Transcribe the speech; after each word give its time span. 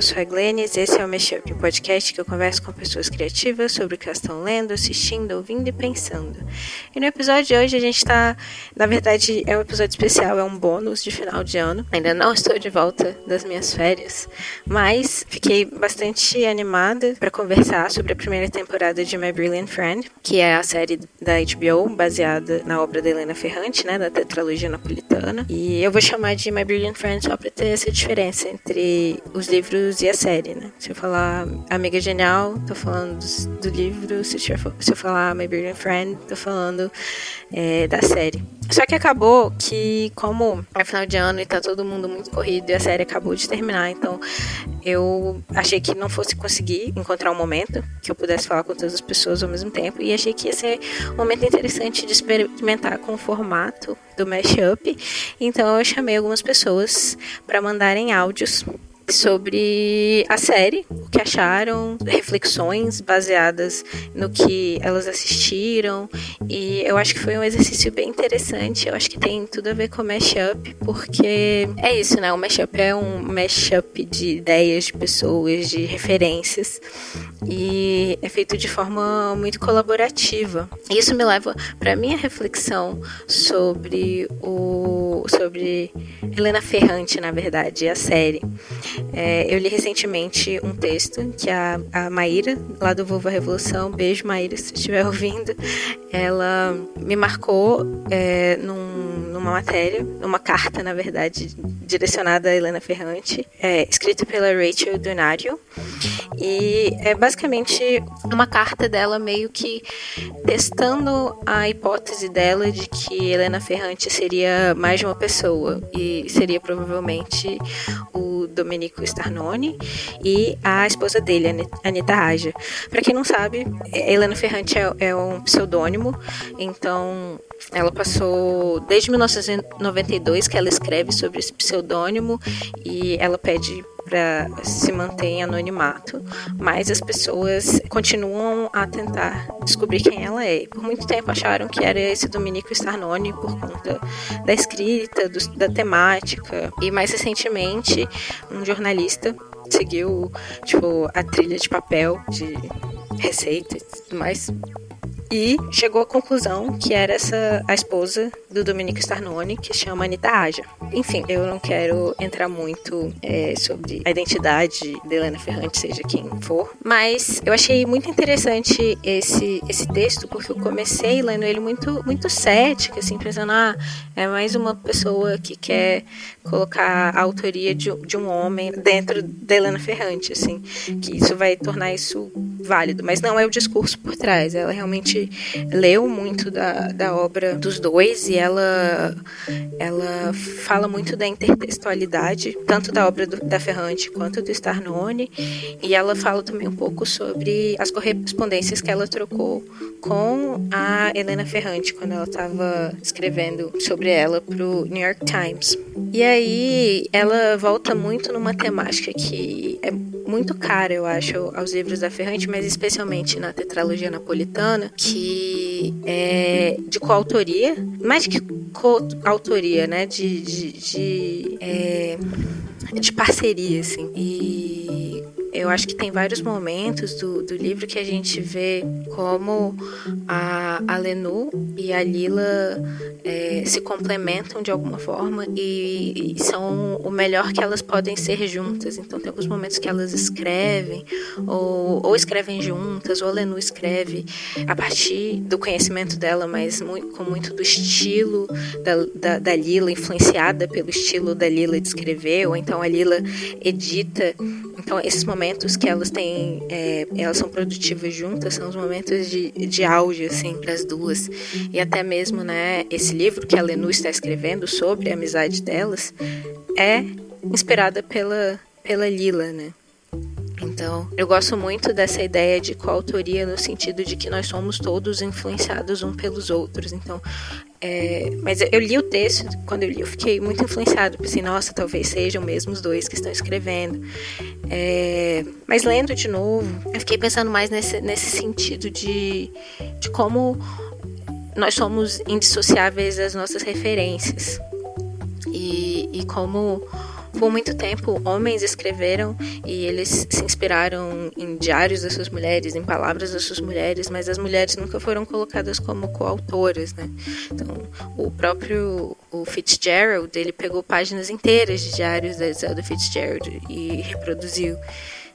eu 0.00 0.02
sou 0.02 0.18
a 0.18 0.24
Glennis 0.24 0.78
esse 0.78 0.98
é 0.98 1.04
o 1.04 1.08
Mashup, 1.08 1.52
o 1.52 1.56
podcast 1.56 2.14
que 2.14 2.18
eu 2.18 2.24
converso 2.24 2.62
com 2.62 2.72
pessoas 2.72 3.10
criativas 3.10 3.72
sobre 3.72 3.96
o 3.96 3.98
que 3.98 4.08
elas 4.08 4.16
estão 4.16 4.42
lendo, 4.42 4.72
assistindo, 4.72 5.32
ouvindo 5.32 5.68
e 5.68 5.72
pensando. 5.72 6.38
E 6.96 6.98
no 6.98 7.04
episódio 7.04 7.44
de 7.44 7.54
hoje 7.54 7.76
a 7.76 7.80
gente 7.80 7.98
está, 7.98 8.34
na 8.74 8.86
verdade, 8.86 9.42
é 9.46 9.58
um 9.58 9.60
episódio 9.60 9.90
especial, 9.90 10.38
é 10.38 10.42
um 10.42 10.56
bônus 10.56 11.04
de 11.04 11.10
final 11.10 11.44
de 11.44 11.58
ano. 11.58 11.86
Ainda 11.92 12.14
não 12.14 12.32
estou 12.32 12.58
de 12.58 12.70
volta 12.70 13.14
das 13.26 13.44
minhas 13.44 13.74
férias, 13.74 14.26
mas 14.66 15.22
fiquei 15.28 15.66
bastante 15.66 16.46
animada 16.46 17.14
para 17.20 17.30
conversar 17.30 17.90
sobre 17.90 18.14
a 18.14 18.16
primeira 18.16 18.48
temporada 18.48 19.04
de 19.04 19.18
My 19.18 19.32
Brilliant 19.32 19.68
Friend, 19.68 20.10
que 20.22 20.40
é 20.40 20.54
a 20.54 20.62
série 20.62 20.98
da 21.20 21.34
HBO 21.40 21.94
baseada 21.94 22.62
na 22.64 22.80
obra 22.82 23.02
da 23.02 23.10
Helena 23.10 23.34
Ferrante, 23.34 23.86
né, 23.86 23.98
da 23.98 24.10
tetralogia 24.10 24.70
napolitana. 24.70 25.44
E 25.46 25.82
eu 25.82 25.92
vou 25.92 26.00
chamar 26.00 26.36
de 26.36 26.50
My 26.50 26.64
Brilliant 26.64 26.96
Friend 26.96 27.22
só 27.22 27.36
para 27.36 27.50
ter 27.50 27.66
essa 27.66 27.90
diferença 27.90 28.48
entre 28.48 29.22
os 29.34 29.46
livros 29.46 29.89
e 29.98 30.08
a 30.08 30.14
série, 30.14 30.54
né? 30.54 30.70
Se 30.78 30.90
eu 30.90 30.94
falar 30.94 31.46
Amiga 31.68 32.00
Genial, 32.00 32.54
tô 32.66 32.74
falando 32.74 33.18
do, 33.18 33.56
do 33.56 33.68
livro. 33.68 34.22
Se 34.22 34.36
eu, 34.36 34.56
se 34.78 34.92
eu 34.92 34.96
falar 34.96 35.34
My 35.34 35.48
Brilliant 35.48 35.76
Friend, 35.76 36.16
tô 36.28 36.36
falando 36.36 36.90
é, 37.52 37.88
da 37.88 38.00
série. 38.00 38.42
Só 38.70 38.86
que 38.86 38.94
acabou 38.94 39.52
que, 39.58 40.12
como 40.14 40.64
é 40.76 40.84
final 40.84 41.04
de 41.04 41.16
ano 41.16 41.40
e 41.40 41.46
tá 41.46 41.60
todo 41.60 41.84
mundo 41.84 42.08
muito 42.08 42.30
corrido 42.30 42.70
e 42.70 42.72
a 42.72 42.78
série 42.78 43.02
acabou 43.02 43.34
de 43.34 43.48
terminar, 43.48 43.90
então 43.90 44.20
eu 44.84 45.42
achei 45.54 45.80
que 45.80 45.92
não 45.92 46.08
fosse 46.08 46.36
conseguir 46.36 46.92
encontrar 46.96 47.32
um 47.32 47.34
momento 47.34 47.82
que 48.00 48.10
eu 48.10 48.14
pudesse 48.14 48.46
falar 48.46 48.62
com 48.62 48.72
todas 48.74 48.94
as 48.94 49.00
pessoas 49.00 49.42
ao 49.42 49.48
mesmo 49.48 49.72
tempo 49.72 50.00
e 50.00 50.14
achei 50.14 50.32
que 50.32 50.46
ia 50.46 50.52
ser 50.52 50.78
um 51.12 51.16
momento 51.16 51.44
interessante 51.44 52.06
de 52.06 52.12
experimentar 52.12 52.98
com 52.98 53.14
o 53.14 53.18
formato 53.18 53.98
do 54.16 54.24
mashup. 54.24 54.96
Então 55.40 55.76
eu 55.76 55.84
chamei 55.84 56.16
algumas 56.16 56.40
pessoas 56.40 57.18
para 57.46 57.60
mandarem 57.60 58.12
áudios 58.12 58.64
sobre 59.10 60.24
a 60.28 60.36
série, 60.36 60.86
que 61.10 61.20
acharam, 61.20 61.98
reflexões 62.06 63.00
baseadas 63.00 63.84
no 64.14 64.30
que 64.30 64.78
elas 64.82 65.06
assistiram. 65.06 66.08
E 66.48 66.82
eu 66.86 66.96
acho 66.96 67.14
que 67.14 67.20
foi 67.20 67.36
um 67.36 67.42
exercício 67.42 67.90
bem 67.90 68.08
interessante. 68.08 68.88
Eu 68.88 68.94
acho 68.94 69.10
que 69.10 69.18
tem 69.18 69.46
tudo 69.46 69.68
a 69.68 69.72
ver 69.72 69.88
com 69.88 70.02
mashup, 70.02 70.74
porque 70.84 71.68
é 71.78 71.98
isso, 71.98 72.20
né? 72.20 72.32
O 72.32 72.38
mashup 72.38 72.80
é 72.80 72.94
um 72.94 73.20
mashup 73.20 74.04
de 74.04 74.36
ideias, 74.36 74.84
de 74.84 74.92
pessoas, 74.92 75.68
de 75.68 75.84
referências. 75.84 76.80
E 77.46 78.18
é 78.22 78.28
feito 78.28 78.56
de 78.56 78.68
forma 78.68 79.34
muito 79.36 79.58
colaborativa. 79.58 80.68
Isso 80.90 81.14
me 81.14 81.24
leva 81.24 81.54
para 81.78 81.96
minha 81.96 82.16
reflexão 82.16 83.00
sobre 83.26 84.28
o 84.42 85.24
sobre 85.28 85.92
Helena 86.22 86.60
Ferrante, 86.60 87.20
na 87.20 87.30
verdade, 87.30 87.88
a 87.88 87.94
série. 87.94 88.42
É, 89.12 89.52
eu 89.52 89.58
li 89.58 89.68
recentemente 89.68 90.60
um 90.62 90.74
texto 90.74 90.99
que 91.36 91.50
a, 91.50 91.80
a 91.92 92.10
Maíra, 92.10 92.56
lá 92.80 92.92
do 92.92 93.04
Vovô 93.04 93.28
Revolução, 93.28 93.90
beijo 93.90 94.26
Maíra, 94.26 94.56
se 94.56 94.74
estiver 94.74 95.04
ouvindo, 95.06 95.54
ela 96.12 96.76
me 96.96 97.16
marcou 97.16 97.84
é, 98.10 98.56
num, 98.56 99.30
numa 99.32 99.52
matéria, 99.52 100.02
numa 100.02 100.38
carta, 100.38 100.82
na 100.82 100.92
verdade, 100.92 101.54
direcionada 101.56 102.50
a 102.50 102.54
Helena 102.54 102.80
Ferrante, 102.80 103.46
é, 103.60 103.86
escrita 103.88 104.26
pela 104.26 104.52
Rachel 104.52 104.98
Donario. 104.98 105.58
E 106.38 106.96
é 107.00 107.14
basicamente 107.14 108.02
uma 108.24 108.46
carta 108.46 108.88
dela 108.88 109.18
meio 109.18 109.50
que 109.50 109.82
testando 110.46 111.36
a 111.44 111.68
hipótese 111.68 112.28
dela 112.28 112.70
de 112.70 112.88
que 112.88 113.30
Helena 113.30 113.60
Ferrante 113.60 114.10
seria 114.10 114.74
mais 114.76 115.00
de 115.00 115.06
uma 115.06 115.14
pessoa. 115.14 115.82
E 115.92 116.26
seria 116.28 116.60
provavelmente 116.60 117.58
o 118.12 118.46
Domenico 118.46 119.02
Starnone 119.02 119.76
e 120.24 120.56
a 120.62 120.86
esposa 120.90 121.20
dele, 121.20 121.66
Anita 121.84 122.14
Raja. 122.14 122.52
Para 122.90 123.00
quem 123.00 123.14
não 123.14 123.24
sabe, 123.24 123.66
Helena 123.92 124.36
Ferrante 124.36 124.78
é, 124.78 124.92
é 124.98 125.14
um 125.14 125.40
pseudônimo, 125.40 126.14
então 126.58 127.40
ela 127.72 127.92
passou 127.92 128.80
desde 128.80 129.10
1992 129.10 130.48
que 130.48 130.56
ela 130.56 130.68
escreve 130.68 131.12
sobre 131.12 131.38
esse 131.38 131.52
pseudônimo 131.52 132.40
e 132.84 133.16
ela 133.20 133.38
pede 133.38 133.84
para 134.04 134.48
se 134.64 134.90
manter 134.90 135.26
em 135.26 135.42
anonimato, 135.42 136.22
mas 136.58 136.90
as 136.90 137.00
pessoas 137.00 137.80
continuam 137.88 138.68
a 138.72 138.86
tentar 138.86 139.46
descobrir 139.64 140.00
quem 140.00 140.24
ela 140.24 140.44
é. 140.44 140.66
Por 140.66 140.82
muito 140.82 141.06
tempo 141.06 141.30
acharam 141.30 141.68
que 141.68 141.84
era 141.84 142.00
esse 142.00 142.26
Domenico 142.28 142.72
Starnone 142.72 143.32
por 143.32 143.58
conta 143.60 144.00
da 144.44 144.52
escrita, 144.52 145.28
do, 145.28 145.38
da 145.56 145.68
temática, 145.68 146.72
e 146.80 146.90
mais 146.90 147.12
recentemente 147.12 148.08
um 148.50 148.64
jornalista 148.64 149.34
seguiu 149.70 150.30
tipo 150.64 151.08
a 151.14 151.22
trilha 151.22 151.56
de 151.56 151.68
papel 151.68 152.20
de 152.28 152.54
receita 153.18 153.76
e 153.76 153.80
tudo 153.80 154.18
mais 154.18 154.50
e 155.30 155.56
chegou 155.70 156.02
à 156.02 156.06
conclusão 156.06 156.76
que 156.76 156.92
era 156.92 157.14
essa 157.14 157.62
a 157.68 157.74
esposa 157.74 158.32
do 158.50 158.64
Domenico 158.64 158.98
Starnone, 158.98 159.56
que 159.56 159.72
chama 159.72 160.04
Anita 160.04 160.28
Aja. 160.28 160.62
Enfim, 160.92 161.24
eu 161.28 161.46
não 161.46 161.58
quero 161.58 162.14
entrar 162.18 162.48
muito 162.48 163.14
é, 163.22 163.54
sobre 163.56 164.02
a 164.04 164.10
identidade 164.10 164.80
de 164.80 165.14
Helena 165.14 165.38
Ferrante, 165.38 165.78
seja 165.78 166.02
quem 166.02 166.28
for, 166.40 166.72
mas 166.84 167.40
eu 167.44 167.52
achei 167.52 167.86
muito 167.86 168.10
interessante 168.10 168.98
esse, 169.04 169.62
esse 169.68 169.86
texto, 169.86 170.26
porque 170.26 170.50
eu 170.50 170.56
comecei 170.56 171.22
lendo 171.22 171.44
ele 171.44 171.60
muito, 171.60 172.02
muito 172.04 172.28
cética, 172.28 172.98
assim, 172.98 173.16
pensando, 173.16 173.52
ah, 173.52 173.76
é 174.16 174.26
mais 174.26 174.54
uma 174.56 174.74
pessoa 174.74 175.38
que 175.38 175.56
quer 175.56 176.04
colocar 176.42 177.16
a 177.16 177.20
autoria 177.20 177.74
de, 177.74 177.90
de 178.06 178.16
um 178.16 178.28
homem 178.28 178.72
dentro 178.72 179.22
da 179.22 179.54
Helena 179.54 179.78
Ferrante, 179.78 180.32
assim, 180.32 180.60
que 181.00 181.16
isso 181.16 181.36
vai 181.36 181.56
tornar 181.56 181.92
isso 181.94 182.32
válido, 182.60 183.04
mas 183.04 183.20
não 183.20 183.38
é 183.38 183.46
o 183.46 183.50
discurso 183.50 183.98
por 183.98 184.16
trás, 184.16 184.54
ela 184.54 184.72
realmente 184.72 185.19
leu 185.72 186.08
muito 186.08 186.50
da, 186.50 186.88
da 186.88 187.14
obra 187.14 187.54
dos 187.54 187.80
dois 187.80 188.28
e 188.28 188.36
ela, 188.36 189.14
ela 189.78 190.32
fala 190.32 190.86
muito 190.86 191.16
da 191.16 191.26
intertextualidade, 191.26 192.56
tanto 192.66 192.92
da 192.92 193.06
obra 193.06 193.26
do, 193.26 193.44
da 193.44 193.58
Ferrante 193.58 194.10
quanto 194.10 194.40
do 194.42 194.50
Starnone, 194.50 195.30
e 195.82 195.94
ela 195.94 196.14
fala 196.14 196.42
também 196.42 196.68
um 196.68 196.74
pouco 196.74 197.04
sobre 197.04 197.76
as 197.78 197.90
correspondências 197.90 198.80
que 198.80 198.90
ela 198.90 199.06
trocou 199.08 199.64
com 200.00 200.68
a 200.72 201.12
Helena 201.14 201.44
Ferrante 201.44 201.92
quando 201.94 202.12
ela 202.12 202.24
estava 202.24 202.92
escrevendo 203.02 203.72
sobre 203.80 204.08
ela 204.08 204.40
para 204.40 204.64
o 204.64 204.84
New 204.86 205.02
York 205.02 205.24
Times. 205.24 205.76
E 206.12 206.22
aí 206.22 207.06
ela 207.12 207.56
volta 207.56 207.94
muito 207.94 208.32
numa 208.32 208.54
temática 208.54 209.12
que 209.12 209.78
é 209.82 209.90
muito 210.30 210.54
cara, 210.54 210.94
eu 210.94 211.04
acho, 211.04 211.50
aos 211.54 211.72
livros 211.72 211.98
da 211.98 212.10
Ferrante, 212.10 212.48
mas 212.48 212.64
especialmente 212.64 213.40
na 213.40 213.52
tetralogia 213.52 214.10
napolitana, 214.10 214.90
que 214.96 215.92
é 216.06 216.76
de 216.88 217.00
coautoria, 217.00 217.74
mais 218.00 218.26
que 218.26 218.40
coautoria, 218.72 219.88
né? 219.88 220.06
De, 220.06 220.40
de, 220.40 220.72
de, 220.72 221.58
é, 221.60 222.16
de 222.94 223.12
parceria, 223.12 223.80
assim. 223.80 224.10
E 224.14 224.79
eu 225.52 225.68
acho 225.68 225.86
que 225.86 225.94
tem 225.94 226.10
vários 226.10 226.40
momentos 226.40 227.14
do, 227.14 227.42
do 227.42 227.54
livro 227.54 227.86
que 227.86 227.98
a 227.98 228.04
gente 228.04 228.40
vê 228.40 228.84
como 229.14 229.74
a, 230.26 230.82
a 230.86 230.96
Lenu 230.96 231.50
e 231.76 231.92
a 231.92 232.02
Lila 232.02 232.80
é, 233.24 233.62
se 233.66 233.80
complementam 233.80 234.62
de 234.62 234.70
alguma 234.70 234.98
forma 234.98 235.44
e, 235.56 236.34
e, 236.36 236.42
são 236.42 236.96
o 236.96 237.10
melhor 237.10 237.52
que 237.52 237.62
elas 237.62 237.82
podem 237.82 238.16
ser 238.16 238.46
juntas. 238.46 238.98
Então 238.98 239.18
tem 239.18 239.28
alguns 239.28 239.46
momentos 239.46 239.78
que 239.78 239.88
elas 239.88 240.12
escrevem, 240.12 241.04
ou, 241.46 242.06
ou 242.06 242.16
escrevem 242.16 242.62
juntas, 242.62 243.20
ou 243.20 243.28
a 243.28 243.32
Lenu 243.32 243.58
escreve 243.58 244.24
a 244.66 244.74
partir 244.74 245.40
do 245.40 245.58
conhecimento 245.58 246.16
dela, 246.16 246.46
mas 246.46 246.80
muito, 246.80 247.08
com 247.08 247.24
muito 247.24 247.54
do 247.54 247.62
estilo 247.62 248.46
da, 248.84 249.06
da, 249.14 249.38
da 249.38 249.56
Lila, 249.56 249.90
influenciada 249.90 250.68
pelo 250.68 250.90
estilo 250.90 251.34
da 251.34 251.48
Lila 251.48 251.80
de 251.80 251.88
escrever, 251.88 252.46
ou 252.46 252.56
então 252.56 252.82
a 252.82 252.88
Lila 252.88 253.16
edita. 253.60 254.34
Então 254.80 254.98
esses 254.98 255.24
momentos 255.24 255.76
que 255.76 255.88
elas 255.88 256.10
têm, 256.10 256.62
é, 256.70 257.06
elas 257.16 257.36
são 257.36 257.48
produtivas 257.48 258.14
juntas, 258.14 258.54
são 258.54 258.68
os 258.68 258.74
momentos 258.74 259.28
de, 259.28 259.50
de 259.50 259.84
auge, 259.84 260.24
assim, 260.24 260.54
para 260.54 260.72
as 260.72 260.84
duas. 260.84 261.30
E 261.70 261.78
até 261.78 262.02
mesmo, 262.02 262.42
né, 262.42 262.84
esse 262.90 263.14
livro 263.14 263.46
que 263.46 263.58
a 263.58 263.62
Lenu 263.62 263.90
está 263.90 264.08
escrevendo 264.08 264.66
sobre 264.66 265.10
a 265.10 265.14
amizade 265.14 265.62
delas 265.62 266.14
é 266.76 267.04
inspirada 267.44 268.02
pela, 268.02 268.58
pela 268.82 269.08
Lila, 269.08 269.52
né? 269.52 269.72
Então, 270.62 271.08
eu 271.16 271.26
gosto 271.26 271.56
muito 271.56 271.92
dessa 271.92 272.22
ideia 272.22 272.60
de 272.60 272.74
coautoria 272.74 273.46
no 273.46 273.56
sentido 273.56 274.04
de 274.04 274.16
que 274.16 274.28
nós 274.28 274.46
somos 274.46 274.78
todos 274.78 275.22
influenciados 275.22 276.02
um 276.02 276.12
pelos 276.12 276.50
outros. 276.50 276.92
Então, 276.92 277.20
é, 277.80 278.30
mas 278.42 278.60
eu 278.60 278.78
li 278.78 278.98
o 278.98 279.02
texto, 279.02 279.46
quando 279.64 279.84
eu 279.84 279.88
li, 279.88 280.00
eu 280.00 280.06
fiquei 280.06 280.38
muito 280.38 280.62
influenciado. 280.62 281.16
Pensei, 281.16 281.40
nossa, 281.40 281.72
talvez 281.72 282.08
sejam 282.08 282.42
mesmo 282.42 282.72
os 282.72 282.80
dois 282.82 283.08
que 283.08 283.14
estão 283.14 283.32
escrevendo. 283.32 284.06
É, 284.68 285.44
mas 285.66 285.84
lendo 285.84 286.14
de 286.14 286.28
novo, 286.28 286.68
eu 286.92 287.00
fiquei 287.00 287.16
pensando 287.16 287.50
mais 287.50 287.70
nesse, 287.70 288.00
nesse 288.00 288.36
sentido 288.36 288.90
de, 288.90 289.50
de 289.98 290.10
como 290.10 290.58
nós 291.56 291.74
somos 291.74 292.20
indissociáveis 292.28 293.16
das 293.16 293.34
nossas 293.34 293.62
referências. 293.62 294.60
E, 295.52 296.08
e 296.12 296.24
como 296.26 296.86
por 297.40 297.50
muito 297.50 297.74
tempo, 297.74 298.20
homens 298.22 298.62
escreveram 298.62 299.34
e 299.64 299.86
eles 299.86 300.26
se 300.28 300.44
inspiraram 300.44 301.32
em 301.38 301.56
diários 301.56 302.02
das 302.02 302.12
suas 302.12 302.28
mulheres, 302.28 302.74
em 302.74 302.82
palavras 302.82 303.32
das 303.32 303.44
suas 303.44 303.58
mulheres, 303.58 304.10
mas 304.10 304.28
as 304.28 304.36
mulheres 304.36 304.76
nunca 304.76 305.00
foram 305.00 305.24
colocadas 305.24 305.78
como 305.78 306.08
coautoras, 306.08 306.92
né? 306.92 307.08
Então, 307.50 307.66
o 308.18 308.30
próprio 308.30 309.16
o 309.30 309.46
Fitzgerald, 309.46 310.38
ele 310.38 310.52
pegou 310.52 310.82
páginas 310.82 311.30
inteiras 311.30 311.80
de 311.80 311.94
diários 311.94 312.36
da 312.36 312.52
Zelda 312.52 312.82
Fitzgerald 312.82 313.62
e 313.70 314.02
reproduziu. 314.02 314.76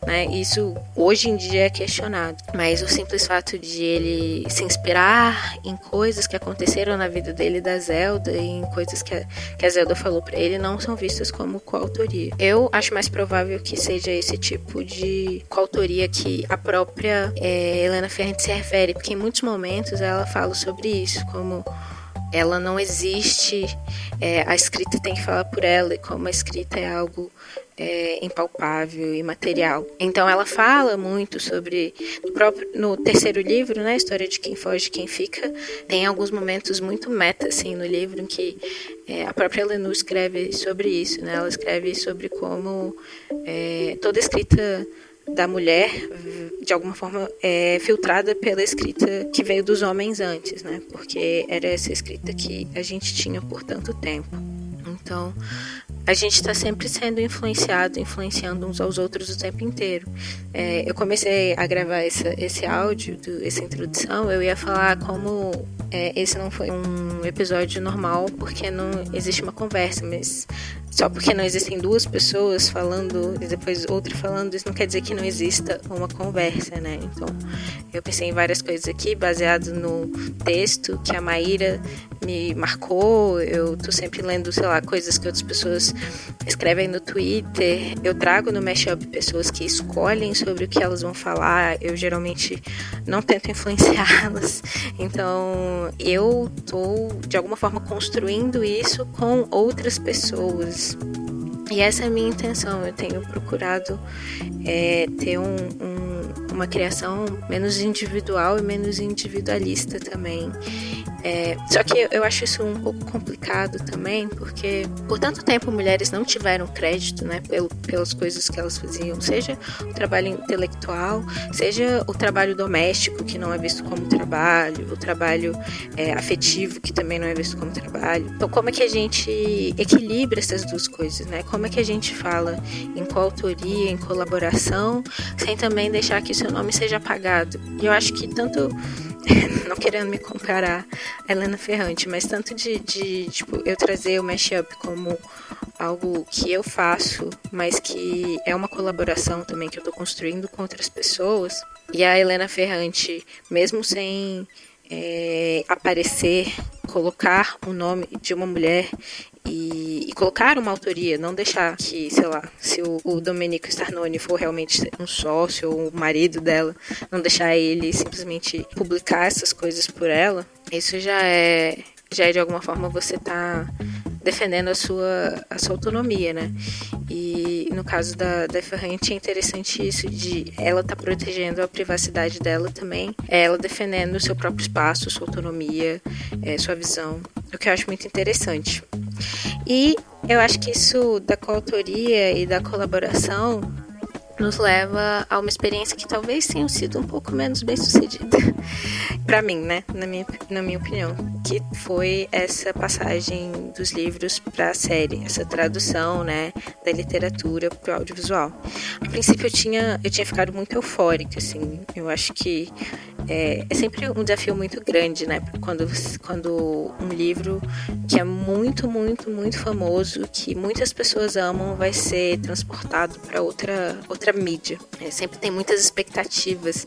Né? 0.05 0.25
Isso 0.25 0.75
hoje 0.95 1.29
em 1.29 1.35
dia 1.35 1.65
é 1.65 1.69
questionado, 1.69 2.37
mas 2.53 2.81
o 2.81 2.87
simples 2.87 3.25
fato 3.25 3.57
de 3.57 3.83
ele 3.83 4.49
se 4.49 4.63
inspirar 4.63 5.57
em 5.63 5.75
coisas 5.75 6.27
que 6.27 6.35
aconteceram 6.35 6.95
na 6.95 7.07
vida 7.07 7.33
dele 7.33 7.59
da 7.59 7.77
Zelda 7.79 8.31
e 8.31 8.37
em 8.37 8.61
coisas 8.73 9.01
que 9.01 9.15
a, 9.15 9.25
que 9.57 9.65
a 9.65 9.69
Zelda 9.69 9.95
falou 9.95 10.21
para 10.21 10.37
ele 10.37 10.57
não 10.57 10.79
são 10.79 10.95
vistas 10.95 11.31
como 11.31 11.59
coautoria. 11.59 12.31
Eu 12.37 12.69
acho 12.71 12.93
mais 12.93 13.09
provável 13.09 13.59
que 13.59 13.75
seja 13.75 14.11
esse 14.11 14.37
tipo 14.37 14.83
de 14.83 15.43
coautoria 15.49 16.07
que 16.07 16.45
a 16.49 16.57
própria 16.57 17.33
é, 17.37 17.85
Helena 17.85 18.09
Ferrante 18.09 18.43
se 18.43 18.51
refere, 18.51 18.93
porque 18.93 19.13
em 19.13 19.17
muitos 19.17 19.41
momentos 19.41 20.01
ela 20.01 20.25
fala 20.25 20.53
sobre 20.53 20.87
isso, 20.89 21.25
como 21.27 21.63
ela 22.31 22.59
não 22.59 22.79
existe, 22.79 23.65
é, 24.19 24.43
a 24.47 24.55
escrita 24.55 24.99
tem 24.99 25.13
que 25.13 25.23
falar 25.23 25.45
por 25.45 25.63
ela, 25.63 25.93
e 25.93 25.97
como 25.97 26.27
a 26.27 26.29
escrita 26.29 26.79
é 26.79 26.93
algo 26.93 27.31
é, 27.77 28.23
impalpável 28.25 29.13
e 29.13 29.21
material. 29.21 29.85
Então 29.99 30.27
ela 30.29 30.45
fala 30.45 30.95
muito 30.97 31.39
sobre 31.39 31.93
no, 32.23 32.31
próprio, 32.31 32.69
no 32.73 32.97
terceiro 32.97 33.41
livro, 33.41 33.81
né, 33.81 33.95
História 33.95 34.27
de 34.27 34.39
quem 34.39 34.55
foge, 34.55 34.89
quem 34.89 35.07
fica, 35.07 35.51
tem 35.87 36.05
alguns 36.05 36.31
momentos 36.31 36.79
muito 36.79 37.09
meta 37.09 37.47
assim 37.47 37.75
no 37.75 37.85
livro 37.85 38.21
em 38.21 38.25
que 38.25 38.57
é, 39.07 39.25
a 39.25 39.33
própria 39.33 39.65
Lenu 39.65 39.91
escreve 39.91 40.51
sobre 40.53 40.89
isso, 40.89 41.23
né? 41.23 41.35
Ela 41.35 41.47
escreve 41.47 41.93
sobre 41.93 42.27
como 42.27 42.95
é, 43.45 43.97
toda 44.01 44.19
escrita 44.19 44.87
da 45.27 45.47
mulher, 45.47 45.89
de 46.61 46.71
alguma 46.73 46.93
forma, 46.93 47.29
é 47.41 47.79
filtrada 47.79 48.35
pela 48.35 48.61
escrita 48.61 49.25
que 49.33 49.43
veio 49.43 49.63
dos 49.63 49.81
homens 49.81 50.19
antes, 50.19 50.61
né? 50.63 50.81
Porque 50.91 51.45
era 51.49 51.67
essa 51.67 51.91
escrita 51.91 52.33
que 52.33 52.67
a 52.75 52.81
gente 52.81 53.13
tinha 53.15 53.41
por 53.41 53.63
tanto 53.63 53.93
tempo. 53.93 54.29
Então, 54.87 55.33
a 56.07 56.13
gente 56.13 56.35
está 56.35 56.53
sempre 56.53 56.87
sendo 56.87 57.19
influenciado, 57.19 57.99
influenciando 57.99 58.67
uns 58.67 58.79
aos 58.79 58.97
outros 58.97 59.29
o 59.29 59.37
tempo 59.37 59.63
inteiro. 59.63 60.07
É, 60.53 60.87
eu 60.89 60.93
comecei 60.93 61.53
a 61.57 61.65
gravar 61.65 61.99
essa, 61.99 62.33
esse 62.37 62.65
áudio, 62.65 63.17
do, 63.17 63.45
essa 63.45 63.63
introdução, 63.63 64.31
eu 64.31 64.41
ia 64.41 64.55
falar 64.55 64.97
como 64.99 65.51
é, 65.89 66.19
esse 66.19 66.37
não 66.37 66.51
foi 66.51 66.69
um 66.69 67.25
episódio 67.25 67.81
normal, 67.81 68.27
porque 68.37 68.69
não 68.69 68.89
existe 69.13 69.41
uma 69.41 69.51
conversa, 69.51 70.05
mas 70.05 70.47
só 70.95 71.09
porque 71.09 71.33
não 71.33 71.43
existem 71.43 71.77
duas 71.77 72.05
pessoas 72.05 72.69
falando 72.69 73.35
e 73.41 73.47
depois 73.47 73.85
outra 73.89 74.15
falando, 74.15 74.53
isso 74.55 74.65
não 74.65 74.73
quer 74.73 74.85
dizer 74.85 75.01
que 75.01 75.13
não 75.13 75.25
exista 75.25 75.81
uma 75.89 76.07
conversa, 76.07 76.79
né? 76.79 76.97
Então, 77.01 77.27
eu 77.93 78.01
pensei 78.01 78.29
em 78.29 78.31
várias 78.31 78.61
coisas 78.61 78.87
aqui, 78.87 79.13
baseado 79.13 79.73
no 79.73 80.07
texto 80.45 80.97
que 81.03 81.13
a 81.13 81.19
Maíra 81.19 81.81
me 82.25 82.55
marcou. 82.55 83.41
Eu 83.41 83.75
tô 83.75 83.91
sempre 83.91 84.21
lendo, 84.21 84.53
sei 84.53 84.65
lá, 84.65 84.81
coisas 84.81 85.17
que 85.17 85.27
outras 85.27 85.41
pessoas 85.41 85.93
escrevem 86.47 86.87
no 86.87 87.01
Twitter. 87.01 87.95
Eu 88.01 88.15
trago 88.15 88.49
no 88.49 88.61
Mashup 88.61 89.05
pessoas 89.07 89.51
que 89.51 89.65
escolhem 89.65 90.33
sobre 90.33 90.63
o 90.63 90.67
que 90.67 90.81
elas 90.81 91.01
vão 91.01 91.13
falar. 91.13 91.77
Eu 91.81 91.97
geralmente 91.97 92.63
não 93.05 93.21
tento 93.21 93.51
influenciá-las. 93.51 94.63
Então, 94.97 95.93
eu 95.99 96.49
tô 96.65 97.09
de 97.27 97.35
alguma 97.35 97.57
forma 97.57 97.81
construindo 97.81 98.63
isso 98.63 99.05
com 99.07 99.45
outras 99.51 99.99
pessoas 99.99 100.84
e 101.71 101.81
essa 101.81 102.03
é 102.03 102.07
a 102.07 102.09
minha 102.09 102.29
intenção. 102.29 102.85
Eu 102.85 102.93
tenho 102.93 103.21
procurado 103.21 103.99
é, 104.65 105.07
ter 105.19 105.37
um, 105.37 105.55
um, 105.81 106.14
uma 106.51 106.67
criação 106.67 107.25
menos 107.49 107.79
individual 107.79 108.57
e 108.57 108.61
menos 108.61 108.99
individualista 108.99 109.99
também. 109.99 110.51
É, 111.25 111.57
só 111.71 111.81
que 111.81 112.07
eu 112.11 112.23
acho 112.23 112.43
isso 112.43 112.61
um 112.61 112.79
pouco 112.79 113.03
complicado 113.11 113.83
também, 113.83 114.27
porque 114.27 114.85
por 115.07 115.17
tanto 115.17 115.43
tempo 115.43 115.71
mulheres 115.71 116.11
não 116.11 116.23
tiveram 116.23 116.67
crédito 116.67 117.25
né, 117.25 117.41
pelo, 117.49 117.67
pelas 117.67 118.13
coisas 118.13 118.47
que 118.47 118.59
elas 118.59 118.77
faziam, 118.77 119.19
seja 119.19 119.57
o 119.81 119.91
trabalho 119.91 120.27
intelectual, 120.27 121.25
seja 121.51 122.03
o 122.05 122.13
trabalho 122.13 122.55
doméstico, 122.55 123.23
que 123.23 123.39
não 123.39 123.51
é 123.51 123.57
visto 123.57 123.83
como 123.83 124.07
trabalho, 124.07 124.87
o 124.93 124.95
trabalho 124.95 125.57
é, 125.97 126.13
afetivo, 126.13 126.79
que 126.79 126.93
também 126.93 127.17
não 127.17 127.25
é 127.25 127.33
visto 127.33 127.57
como 127.57 127.71
trabalho. 127.71 128.27
Então, 128.35 128.47
como 128.47 128.69
é 128.69 128.71
que 128.71 128.83
a 128.83 128.87
gente 128.87 129.73
equilibra 129.79 130.37
essas 130.37 130.63
duas 130.63 130.87
coisas? 130.87 131.25
Né? 131.25 131.41
Como 131.49 131.65
é 131.65 131.69
que 131.69 131.79
a 131.79 131.85
gente 131.85 132.13
fala 132.13 132.55
em 132.95 133.03
coautoria, 133.03 133.89
em 133.89 133.97
colaboração, 133.97 135.03
sem 135.39 135.57
também 135.57 135.89
deixar 135.89 136.14
que 136.21 136.33
seu 136.33 136.51
nome 136.51 136.71
seja 136.71 136.97
apagado? 136.97 137.59
E 137.81 137.85
eu 137.85 137.91
acho 137.91 138.13
que 138.13 138.27
tanto 138.27 138.69
não 139.67 139.75
querendo 139.75 140.09
me 140.09 140.17
comparar 140.17 140.85
a 141.27 141.31
Helena 141.31 141.57
Ferrante, 141.57 142.07
mas 142.07 142.25
tanto 142.25 142.53
de, 142.53 142.79
de 142.79 143.29
tipo, 143.29 143.61
eu 143.65 143.75
trazer 143.75 144.19
o 144.19 144.23
mashup 144.23 144.75
como 144.77 145.17
algo 145.77 146.25
que 146.29 146.51
eu 146.51 146.63
faço, 146.63 147.29
mas 147.51 147.79
que 147.79 148.37
é 148.45 148.55
uma 148.55 148.67
colaboração 148.67 149.43
também 149.43 149.69
que 149.69 149.77
eu 149.77 149.81
estou 149.81 149.93
construindo 149.93 150.47
com 150.47 150.61
outras 150.61 150.89
pessoas. 150.89 151.61
E 151.93 152.03
a 152.03 152.17
Helena 152.17 152.47
Ferrante, 152.47 153.25
mesmo 153.49 153.83
sem 153.83 154.47
é, 154.89 155.63
aparecer, 155.67 156.53
colocar 156.87 157.57
o 157.65 157.73
nome 157.73 158.07
de 158.21 158.33
uma 158.33 158.45
mulher 158.45 158.89
e, 159.45 160.05
e, 160.09 160.13
colocar 160.13 160.57
uma 160.57 160.71
autoria, 160.71 161.17
não 161.17 161.33
deixar 161.33 161.75
que, 161.77 162.09
sei 162.09 162.25
lá, 162.27 162.43
se 162.59 162.81
o, 162.81 162.97
o 163.03 163.21
Domenico 163.21 163.69
Starnoni 163.69 164.19
for 164.19 164.39
realmente 164.39 164.89
um 164.99 165.07
sócio 165.07 165.71
ou 165.71 165.89
o 165.89 165.95
marido 165.95 166.41
dela, 166.41 166.75
não 167.11 167.21
deixar 167.21 167.55
ele 167.55 167.91
simplesmente 167.93 168.65
publicar 168.75 169.25
essas 169.25 169.53
coisas 169.53 169.87
por 169.87 170.09
ela, 170.09 170.45
isso 170.71 170.99
já 170.99 171.23
é, 171.23 171.77
já 172.11 172.25
é 172.25 172.31
de 172.31 172.39
alguma 172.39 172.61
forma 172.61 172.89
você 172.89 173.17
tá 173.17 173.67
defendendo 174.25 174.69
a 174.69 174.75
sua, 174.75 175.45
a 175.49 175.59
sua 175.59 175.75
autonomia, 175.75 176.33
né? 176.33 176.51
E 177.07 177.69
no 177.71 177.83
caso 177.83 178.17
da, 178.17 178.47
da 178.47 178.59
Ferrante 178.61 179.13
é 179.13 179.15
interessante 179.15 179.87
isso 179.87 180.09
de 180.09 180.51
ela 180.57 180.83
tá 180.83 180.95
protegendo 180.95 181.61
a 181.61 181.67
privacidade 181.67 182.39
dela 182.39 182.71
também, 182.71 183.15
é 183.27 183.43
ela 183.43 183.57
defendendo 183.57 184.15
o 184.15 184.19
seu 184.19 184.35
próprio 184.35 184.63
espaço, 184.63 185.09
sua 185.11 185.27
autonomia, 185.27 186.01
é, 186.41 186.57
sua 186.57 186.73
visão, 186.73 187.21
o 187.53 187.57
que 187.57 187.69
eu 187.69 187.73
acho 187.73 187.85
muito 187.85 188.07
interessante. 188.07 188.83
E 189.65 189.95
eu 190.27 190.39
acho 190.39 190.59
que 190.59 190.71
isso 190.71 191.19
da 191.19 191.37
coautoria 191.37 192.31
e 192.31 192.45
da 192.45 192.61
colaboração 192.61 193.61
nos 194.39 194.57
leva 194.57 195.25
a 195.29 195.39
uma 195.39 195.49
experiência 195.49 195.95
que 195.95 196.07
talvez 196.07 196.45
tenha 196.47 196.67
sido 196.67 196.99
um 196.99 197.03
pouco 197.03 197.31
menos 197.31 197.63
bem 197.63 197.77
sucedida. 197.77 198.37
Para 199.25 199.41
mim, 199.41 199.59
né, 199.61 199.83
na 199.93 200.05
minha, 200.05 200.25
na 200.49 200.61
minha 200.61 200.77
opinião, 200.77 201.15
que 201.45 201.61
foi 201.77 202.27
essa 202.31 202.73
passagem 202.73 203.71
dos 203.75 203.91
livros 203.91 204.39
para 204.39 204.71
a 204.71 204.73
série, 204.73 205.23
essa 205.23 205.45
tradução, 205.45 206.23
né, 206.23 206.51
da 206.85 206.91
literatura 206.91 207.69
para 207.69 207.93
o 207.93 207.97
audiovisual. 207.97 208.51
A 209.01 209.09
princípio 209.09 209.47
eu 209.47 209.51
tinha 209.51 209.99
eu 210.03 210.11
tinha 210.11 210.25
ficado 210.25 210.53
muito 210.53 210.73
eufórica, 210.73 211.39
assim, 211.39 211.81
eu 211.95 212.09
acho 212.09 212.33
que 212.33 212.69
é, 213.27 213.65
é 213.69 213.75
sempre 213.75 214.09
um 214.09 214.23
desafio 214.23 214.55
muito 214.55 214.83
grande, 214.83 215.25
né, 215.25 215.41
quando 215.61 215.87
quando 216.21 216.93
um 216.99 217.09
livro 217.09 217.61
que 218.07 218.19
é 218.19 218.23
muito 218.23 218.89
muito 218.89 219.29
muito 219.29 219.59
famoso, 219.59 220.27
que 220.31 220.55
muitas 220.55 220.93
pessoas 220.93 221.35
amam, 221.35 221.75
vai 221.75 221.93
ser 221.93 222.39
transportado 222.39 223.19
para 223.19 223.41
outra 223.41 223.97
outra 224.07 224.33
mídia. 224.33 224.77
É, 225.01 225.11
sempre 225.11 225.37
tem 225.37 225.51
muitas 225.51 225.79
expectativas 225.79 226.85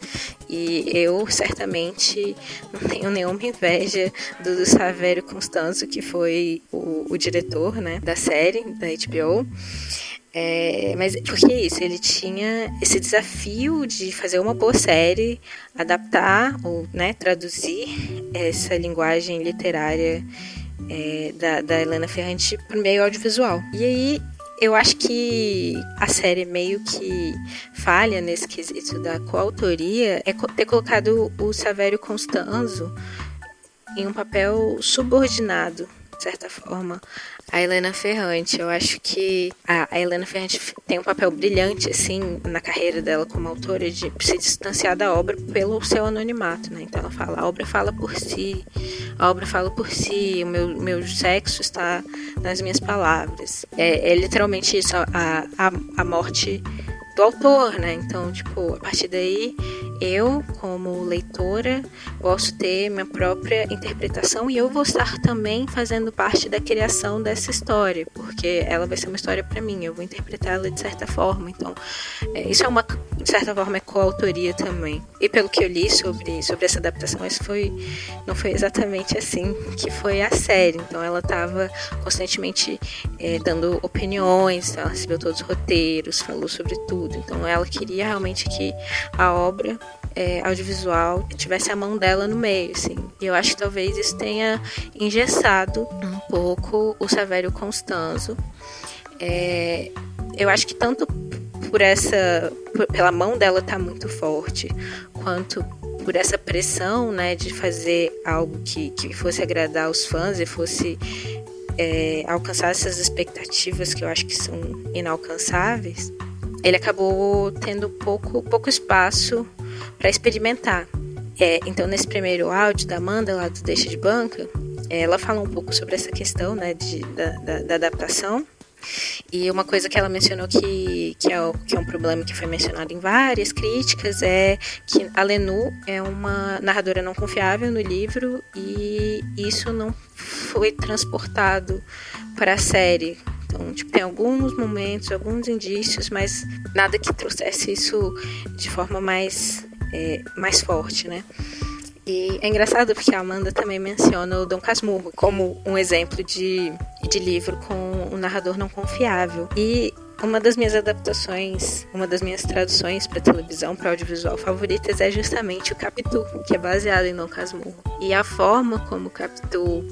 e 0.49 0.91
eu 0.95 1.27
certamente 1.29 2.37
não 2.73 2.81
tenho 2.89 3.11
nenhuma 3.11 3.39
inveja 3.45 4.13
do 4.43 4.65
Savério 4.67 5.23
Constanzo, 5.23 5.87
que 5.87 6.03
foi 6.03 6.63
o, 6.73 7.07
o 7.11 7.19
diretor 7.19 7.77
né, 7.77 8.01
da 8.01 8.17
série 8.17 8.65
da 8.75 8.87
HBO. 8.87 9.47
É, 10.33 10.95
mas 10.97 11.19
porque 11.23 11.53
é 11.53 11.61
isso, 11.63 11.83
ele 11.83 11.99
tinha 11.99 12.71
esse 12.83 13.01
desafio 13.01 13.87
de 13.87 14.13
fazer 14.13 14.39
uma 14.39 14.53
boa 14.53 14.75
série, 14.75 15.41
adaptar 15.77 16.55
ou 16.63 16.87
né, 16.93 17.15
traduzir 17.15 17.89
essa 18.35 18.77
linguagem 18.77 19.43
literária 19.43 20.23
é, 20.91 21.33
da, 21.35 21.61
da 21.63 21.81
Helena 21.81 22.07
Ferrante 22.07 22.59
para 22.69 22.79
o 22.79 22.83
meio 22.83 23.03
audiovisual. 23.03 23.63
E 23.73 23.83
aí 23.83 24.23
eu 24.61 24.75
acho 24.75 24.97
que 24.97 25.75
a 25.99 26.09
série 26.09 26.45
meio 26.45 26.83
que 26.85 27.33
falha 27.75 28.21
nesse 28.21 28.47
quesito 28.47 29.01
da 29.01 29.19
coautoria 29.21 30.23
é 30.27 30.33
ter 30.55 30.67
colocado 30.67 31.33
o 31.39 31.53
Savério 31.53 31.99
Constanzo 31.99 32.95
em 33.97 34.07
um 34.07 34.13
papel 34.13 34.77
subordinado 34.81 35.89
de 36.19 36.25
certa 36.25 36.51
forma, 36.51 37.01
a 37.51 37.63
Helena 37.63 37.93
Ferrante. 37.93 38.61
Eu 38.61 38.69
acho 38.69 39.01
que 39.01 39.53
a, 39.67 39.99
Helena 39.99 40.27
Ferrante 40.27 40.61
tem 40.87 40.99
um 40.99 41.03
papel 41.03 41.31
brilhante, 41.31 41.89
assim, 41.89 42.41
na 42.45 42.61
carreira 42.61 43.01
dela 43.01 43.25
como 43.25 43.49
autora, 43.49 43.89
de 43.89 44.13
se 44.21 44.37
distanciar 44.37 44.97
da 44.97 45.15
obra 45.15 45.37
pelo 45.53 45.81
seu 45.83 46.05
anonimato, 46.05 46.73
né? 46.75 46.83
Então 46.83 47.01
ela 47.01 47.11
fala, 47.11 47.41
a 47.41 47.47
obra 47.47 47.65
fala 47.65 47.93
por 47.93 48.15
si, 48.17 48.67
a 49.17 49.31
obra 49.31 49.47
fala 49.47 49.71
por 49.71 49.89
si, 49.89 50.43
o 50.43 50.47
meu, 50.47 50.69
meu 50.69 51.07
sexo 51.07 51.63
está 51.63 52.03
nas 52.43 52.61
minhas 52.61 52.81
palavras. 52.81 53.65
É, 53.77 54.11
é 54.11 54.15
literalmente 54.17 54.77
isso, 54.77 54.97
a, 54.97 55.47
a, 55.57 55.73
a 55.97 56.05
morte 56.05 56.61
do 57.15 57.23
autor, 57.23 57.79
né? 57.79 57.95
Então, 57.95 58.33
tipo, 58.33 58.75
a 58.75 58.79
partir 58.79 59.07
daí 59.07 59.55
eu, 60.01 60.45
como 60.61 61.03
leitora, 61.03 61.83
posso 62.21 62.57
ter 62.57 62.89
minha 62.89 63.07
própria 63.07 63.65
interpretação 63.73 64.51
e 64.51 64.57
eu 64.57 64.69
vou 64.69 64.83
estar 64.83 65.19
também 65.21 65.67
fazendo 65.67 66.13
parte 66.13 66.49
da 66.49 66.61
criação 66.61 67.23
dessa 67.23 67.51
história, 67.51 68.07
porque 68.15 68.65
ela 68.67 68.87
vai 68.87 68.97
ser 68.97 69.09
uma 69.09 69.17
história 69.17 69.43
para 69.43 69.61
mim, 69.61 69.85
eu 69.85 69.95
vou 69.95 70.05
interpretá-la 70.05 70.69
de 70.69 70.79
certa 70.79 71.07
forma. 71.07 71.51
Então, 71.51 71.75
é, 72.35 72.49
isso 72.49 72.65
é 72.65 72.69
uma, 72.69 72.85
de 73.17 73.29
certa 73.29 73.55
forma, 73.55 73.77
é 73.77 73.81
coautoria 73.81 74.55
também. 74.55 75.03
E 75.21 75.29
pelo 75.29 75.49
que 75.49 75.65
eu 75.65 75.69
li 75.69 75.91
sobre, 75.91 76.43
sobre 76.43 76.65
essa 76.67 76.79
adaptação, 76.79 77.27
isso 77.27 77.43
foi, 77.43 77.73
não 78.27 78.35
foi 78.35 78.53
exatamente 78.53 79.19
assim 79.19 79.55
que 79.77 79.91
foi 79.91 80.23
a 80.23 80.31
série. 80.31 80.79
Então, 80.79 81.03
ela 81.03 81.19
estava 81.19 81.71
constantemente 82.03 82.79
é, 83.19 83.39
dando 83.39 83.79
opiniões, 83.83 84.77
ela 84.77 84.89
recebeu 84.89 85.19
todos 85.19 85.41
os 85.41 85.47
roteiros, 85.47 86.21
falou 86.21 86.49
sobre 86.49 86.77
tudo. 86.87 87.17
Então, 87.17 87.47
ela 87.47 87.67
queria 87.67 88.07
realmente 88.07 88.49
que 88.49 88.73
a 89.17 89.33
obra 89.33 89.79
é, 90.15 90.41
audiovisual 90.41 91.29
tivesse 91.37 91.71
a 91.71 91.77
mão 91.77 91.97
dela 91.97 92.27
no 92.27 92.37
meio, 92.37 92.73
assim. 92.73 92.97
E 93.21 93.27
eu 93.27 93.35
acho 93.35 93.51
que 93.51 93.57
talvez 93.63 93.97
isso 93.97 94.17
tenha 94.17 94.61
engessado 94.95 95.83
um 96.03 96.19
pouco 96.29 96.97
o 96.99 97.09
Savério 97.09 97.53
Constanzo. 97.53 98.37
É, 99.21 99.93
eu 100.37 100.49
acho 100.49 100.67
que 100.67 100.75
tanto 100.75 101.07
por 101.71 101.81
essa, 101.81 102.53
por, 102.75 102.87
pela 102.89 103.13
mão 103.13 103.39
dela 103.39 103.63
tá 103.63 103.79
muito 103.79 104.09
forte, 104.09 104.69
quanto 105.13 105.65
por 106.05 106.17
essa 106.17 106.37
pressão, 106.39 107.13
né, 107.13 107.37
de 107.37 107.53
fazer 107.53 108.11
algo 108.25 108.59
que, 108.65 108.91
que 108.91 109.13
fosse 109.15 109.43
agradar 109.43 109.91
os 109.91 110.07
fãs 110.07 110.41
e 110.41 110.47
fosse 110.47 110.99
é, 111.77 112.25
alcançar 112.27 112.71
essas 112.71 112.99
expectativas 112.99 113.95
que 113.95 114.03
eu 114.03 114.09
acho 114.09 114.27
que 114.27 114.35
são 114.35 114.59
inalcançáveis, 114.95 116.13
ele 116.65 116.77
acabou 116.77 117.53
tendo 117.53 117.89
pouco, 117.89 118.43
pouco 118.43 118.69
espaço 118.69 119.47
para 119.99 120.09
experimentar. 120.09 120.87
É, 121.41 121.61
então, 121.67 121.87
nesse 121.87 122.07
primeiro 122.07 122.51
áudio 122.51 122.87
da 122.87 122.97
Amanda, 122.97 123.35
lá 123.35 123.49
do 123.49 123.63
Deixa 123.63 123.89
de 123.89 123.97
Banca, 123.97 124.49
ela 124.91 125.19
fala 125.19 125.41
um 125.41 125.47
pouco 125.47 125.73
sobre 125.75 125.95
essa 125.95 126.11
questão 126.11 126.55
né, 126.55 126.75
de, 126.75 127.01
da, 127.01 127.31
da, 127.39 127.63
da 127.63 127.75
adaptação. 127.77 128.47
E 129.33 129.51
uma 129.51 129.65
coisa 129.65 129.89
que 129.89 129.99
ela 129.99 130.09
mencionou 130.09 130.47
que, 130.47 131.17
que, 131.19 131.33
é, 131.33 131.39
que 131.67 131.77
é 131.77 131.81
um 131.81 131.85
problema 131.85 132.25
que 132.25 132.35
foi 132.35 132.47
mencionado 132.47 132.93
em 132.93 132.99
várias 132.99 133.53
críticas 133.53 134.23
é 134.23 134.57
que 134.87 135.11
a 135.15 135.23
Lenu 135.23 135.73
é 135.87 136.01
uma 136.01 136.61
narradora 136.61 137.03
não 137.03 137.13
confiável 137.13 137.71
no 137.71 137.81
livro 137.81 138.43
e 138.55 139.21
isso 139.37 139.73
não 139.73 139.93
foi 140.15 140.71
transportado 140.71 141.83
para 142.37 142.55
a 142.55 142.59
série 142.59 143.19
então, 143.49 143.73
tipo, 143.73 143.91
tem 143.91 144.03
alguns 144.03 144.55
momentos, 144.57 145.11
alguns 145.11 145.49
indícios, 145.49 146.11
mas 146.11 146.45
nada 146.75 146.99
que 146.99 147.13
trouxesse 147.15 147.73
isso 147.73 148.15
de 148.57 148.69
forma 148.69 149.01
mais, 149.01 149.67
é, 149.93 150.23
mais 150.37 150.61
forte, 150.61 151.09
né? 151.09 151.25
E 152.07 152.39
é 152.41 152.49
engraçado 152.49 152.95
porque 152.95 153.15
a 153.15 153.21
Amanda 153.21 153.53
também 153.53 153.79
menciona 153.79 154.39
o 154.39 154.47
Dom 154.47 154.61
Casmurro 154.61 155.13
como 155.15 155.61
um 155.67 155.77
exemplo 155.77 156.25
de, 156.25 156.73
de 157.07 157.19
livro 157.19 157.59
com 157.69 158.09
um 158.11 158.17
narrador 158.17 158.57
não 158.57 158.67
confiável. 158.67 159.47
E 159.55 159.93
uma 160.23 160.41
das 160.41 160.57
minhas 160.57 160.75
adaptações, 160.75 161.87
uma 161.93 162.07
das 162.07 162.23
minhas 162.23 162.43
traduções 162.43 163.07
para 163.07 163.21
televisão, 163.21 163.77
para 163.77 163.91
audiovisual 163.91 164.39
favoritas 164.39 165.03
é 165.03 165.11
justamente 165.11 165.75
o 165.75 165.77
Capitu, 165.77 166.25
que 166.47 166.57
é 166.57 166.59
baseado 166.59 167.05
em 167.05 167.15
Dom 167.15 167.29
Casmurro. 167.29 167.77
E 168.01 168.15
a 168.15 168.25
forma 168.25 168.79
como 168.87 169.09
o 169.09 169.11
Capitu 169.11 169.87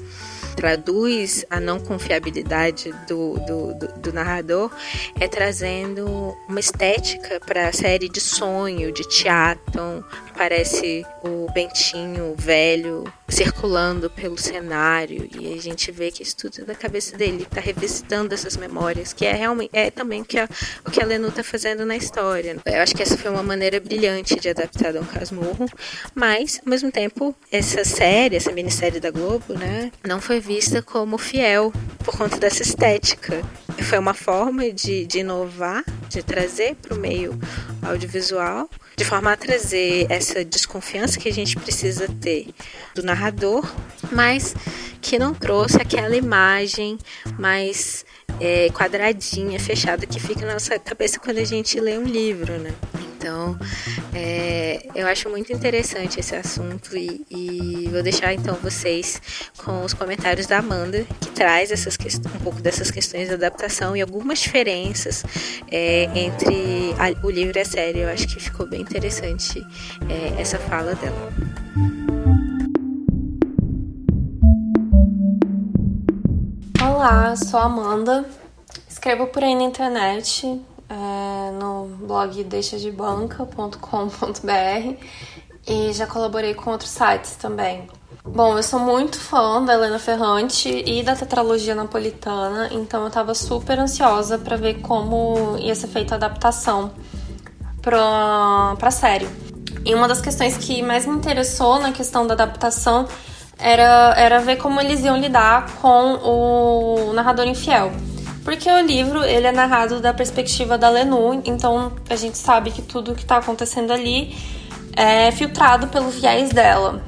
traduz 0.57 1.45
a 1.51 1.59
não 1.59 1.79
confiabilidade 1.79 2.91
do, 3.07 3.35
do, 3.45 3.73
do, 3.75 3.87
do 3.99 4.13
narrador 4.13 4.71
é 5.19 5.27
trazendo 5.27 6.35
uma 6.49 6.59
estética 6.59 7.39
para 7.39 7.69
a 7.69 7.71
série 7.71 8.09
de 8.09 8.19
sonho, 8.19 8.91
de 8.91 9.07
teatro. 9.07 10.03
Parece 10.35 11.05
o 11.23 11.51
Bentinho 11.53 12.35
velho 12.37 13.11
circulando 13.27 14.09
pelo 14.09 14.37
cenário 14.37 15.27
e 15.37 15.53
a 15.53 15.61
gente 15.61 15.91
vê 15.91 16.11
que 16.11 16.23
isso 16.23 16.37
tudo 16.37 16.61
é 16.61 16.65
da 16.65 16.75
cabeça 16.75 17.17
dele, 17.17 17.43
está 17.43 17.59
revisitando 17.59 18.33
essas 18.33 18.55
memórias, 18.55 19.13
que 19.13 19.25
é 19.25 19.33
realmente 19.33 19.71
é 19.73 19.91
também 19.91 20.23
que 20.23 20.39
a, 20.39 20.47
o 20.85 20.91
que 20.91 21.01
a 21.01 21.05
Lenu 21.05 21.27
está 21.27 21.43
fazendo 21.43 21.85
na 21.85 21.95
história. 21.97 22.57
Eu 22.65 22.81
acho 22.81 22.95
que 22.95 23.01
essa 23.01 23.17
foi 23.17 23.29
uma 23.29 23.43
maneira 23.43 23.79
brilhante 23.79 24.39
de 24.39 24.49
adaptar 24.49 24.93
Dom 24.93 25.03
Casmurro, 25.03 25.65
mas 26.15 26.61
ao 26.63 26.69
mesmo 26.69 26.91
tempo 26.91 27.35
essa 27.51 27.83
série, 27.83 28.35
essa 28.35 28.51
minissérie 28.51 28.99
da 28.99 29.11
Globo, 29.11 29.53
né, 29.53 29.91
não 30.07 30.21
foi 30.21 30.39
vista 30.47 30.81
como 30.81 31.17
fiel 31.17 31.73
por 32.05 32.17
conta 32.17 32.37
dessa 32.37 32.63
estética. 32.63 33.43
Foi 33.83 33.99
uma 33.99 34.13
forma 34.13 34.71
de, 34.71 35.05
de 35.05 35.19
inovar, 35.19 35.83
de 36.07 36.23
trazer 36.23 36.75
para 36.75 36.95
o 36.95 36.97
meio 36.97 37.37
audiovisual, 37.81 38.69
de 38.95 39.03
forma 39.03 39.33
a 39.33 39.35
trazer 39.35 40.07
essa 40.09 40.45
desconfiança 40.45 41.19
que 41.19 41.27
a 41.27 41.33
gente 41.33 41.57
precisa 41.57 42.07
ter 42.21 42.47
do 42.95 43.03
narrador, 43.03 43.69
mas 44.09 44.55
que 45.01 45.19
não 45.19 45.33
trouxe 45.33 45.81
aquela 45.81 46.15
imagem 46.15 46.97
mais 47.37 48.05
é, 48.39 48.69
quadradinha, 48.69 49.59
fechada 49.59 50.05
que 50.05 50.19
fica 50.19 50.45
na 50.45 50.53
nossa 50.53 50.79
cabeça 50.79 51.19
quando 51.19 51.39
a 51.39 51.45
gente 51.45 51.77
lê 51.77 51.97
um 51.97 52.05
livro, 52.05 52.57
né? 52.57 52.73
Então, 53.27 53.57
é, 54.15 54.87
eu 54.95 55.05
acho 55.05 55.29
muito 55.29 55.51
interessante 55.51 56.17
esse 56.17 56.33
assunto 56.33 56.95
e, 56.95 57.25
e, 57.29 57.89
vou 57.91 58.01
deixar 58.01 58.33
então 58.33 58.55
vocês 58.55 59.21
com 59.57 59.83
os 59.83 59.93
comentários 59.93 60.47
da 60.47 60.59
Amanda, 60.59 61.05
que 61.19 61.29
traz 61.31 61.69
essas 61.69 61.97
um 62.25 62.39
pouco 62.39 62.61
dessas 62.61 62.89
questões 62.89 63.27
de 63.27 63.33
adaptação 63.33 63.97
e 63.97 64.01
algumas 64.01 64.39
diferenças 64.39 65.25
é, 65.69 66.03
entre 66.15 66.95
a, 66.97 67.25
o 67.25 67.29
livro 67.29 67.57
e 67.57 67.61
a 67.61 67.65
série. 67.65 67.99
Eu 67.99 68.07
acho 68.07 68.25
que 68.29 68.39
ficou 68.39 68.65
bem 68.65 68.79
interessante 68.79 69.61
é, 70.07 70.41
essa 70.41 70.57
fala 70.57 70.95
dela. 70.95 71.33
Olá, 76.81 77.35
sou 77.35 77.59
a 77.59 77.63
Amanda. 77.63 78.25
Escrevo 78.87 79.27
por 79.27 79.43
aí 79.43 79.53
na 79.53 79.63
internet, 79.63 80.61
é, 80.89 81.51
no 81.51 81.85
blog 81.99 82.43
deixadebanca.com.br 82.43 84.97
e 85.67 85.93
já 85.93 86.07
colaborei 86.07 86.53
com 86.53 86.71
outros 86.71 86.91
sites 86.91 87.35
também. 87.35 87.87
Bom, 88.23 88.57
eu 88.57 88.63
sou 88.63 88.79
muito 88.79 89.19
fã 89.19 89.63
da 89.63 89.73
Helena 89.73 89.99
Ferrante 89.99 90.83
e 90.85 91.03
da 91.03 91.15
tetralogia 91.15 91.75
napolitana, 91.75 92.69
então 92.71 93.03
eu 93.03 93.09
tava 93.09 93.33
super 93.33 93.79
ansiosa 93.79 94.37
para 94.37 94.57
ver 94.57 94.81
como 94.81 95.57
ia 95.59 95.75
ser 95.75 95.87
feita 95.87 96.15
a 96.15 96.17
adaptação 96.17 96.91
pra, 97.81 98.75
pra 98.77 98.91
série. 98.91 99.27
E 99.85 99.95
uma 99.95 100.07
das 100.07 100.19
questões 100.19 100.57
que 100.57 100.81
mais 100.81 101.05
me 101.05 101.15
interessou 101.15 101.79
na 101.79 101.91
questão 101.91 102.27
da 102.27 102.33
adaptação 102.33 103.07
era, 103.57 104.13
era 104.17 104.39
ver 104.39 104.57
como 104.57 104.79
eles 104.79 105.03
iam 105.03 105.17
lidar 105.17 105.71
com 105.81 106.15
o 106.15 107.13
narrador 107.13 107.47
infiel. 107.47 107.91
Porque 108.47 108.71
o 108.71 108.79
livro 108.79 109.25
ele 109.25 109.45
é 109.45 109.51
narrado 109.51 109.99
da 109.99 110.13
perspectiva 110.13 110.77
da 110.77 110.89
Lenu, 110.89 111.41
então 111.43 111.91
a 112.09 112.15
gente 112.15 112.37
sabe 112.37 112.71
que 112.71 112.81
tudo 112.81 113.13
que 113.13 113.23
está 113.23 113.39
acontecendo 113.39 113.91
ali 113.91 114.33
é 114.95 115.29
filtrado 115.33 115.87
pelo 115.87 116.09
viés 116.09 116.51
dela. 116.51 117.03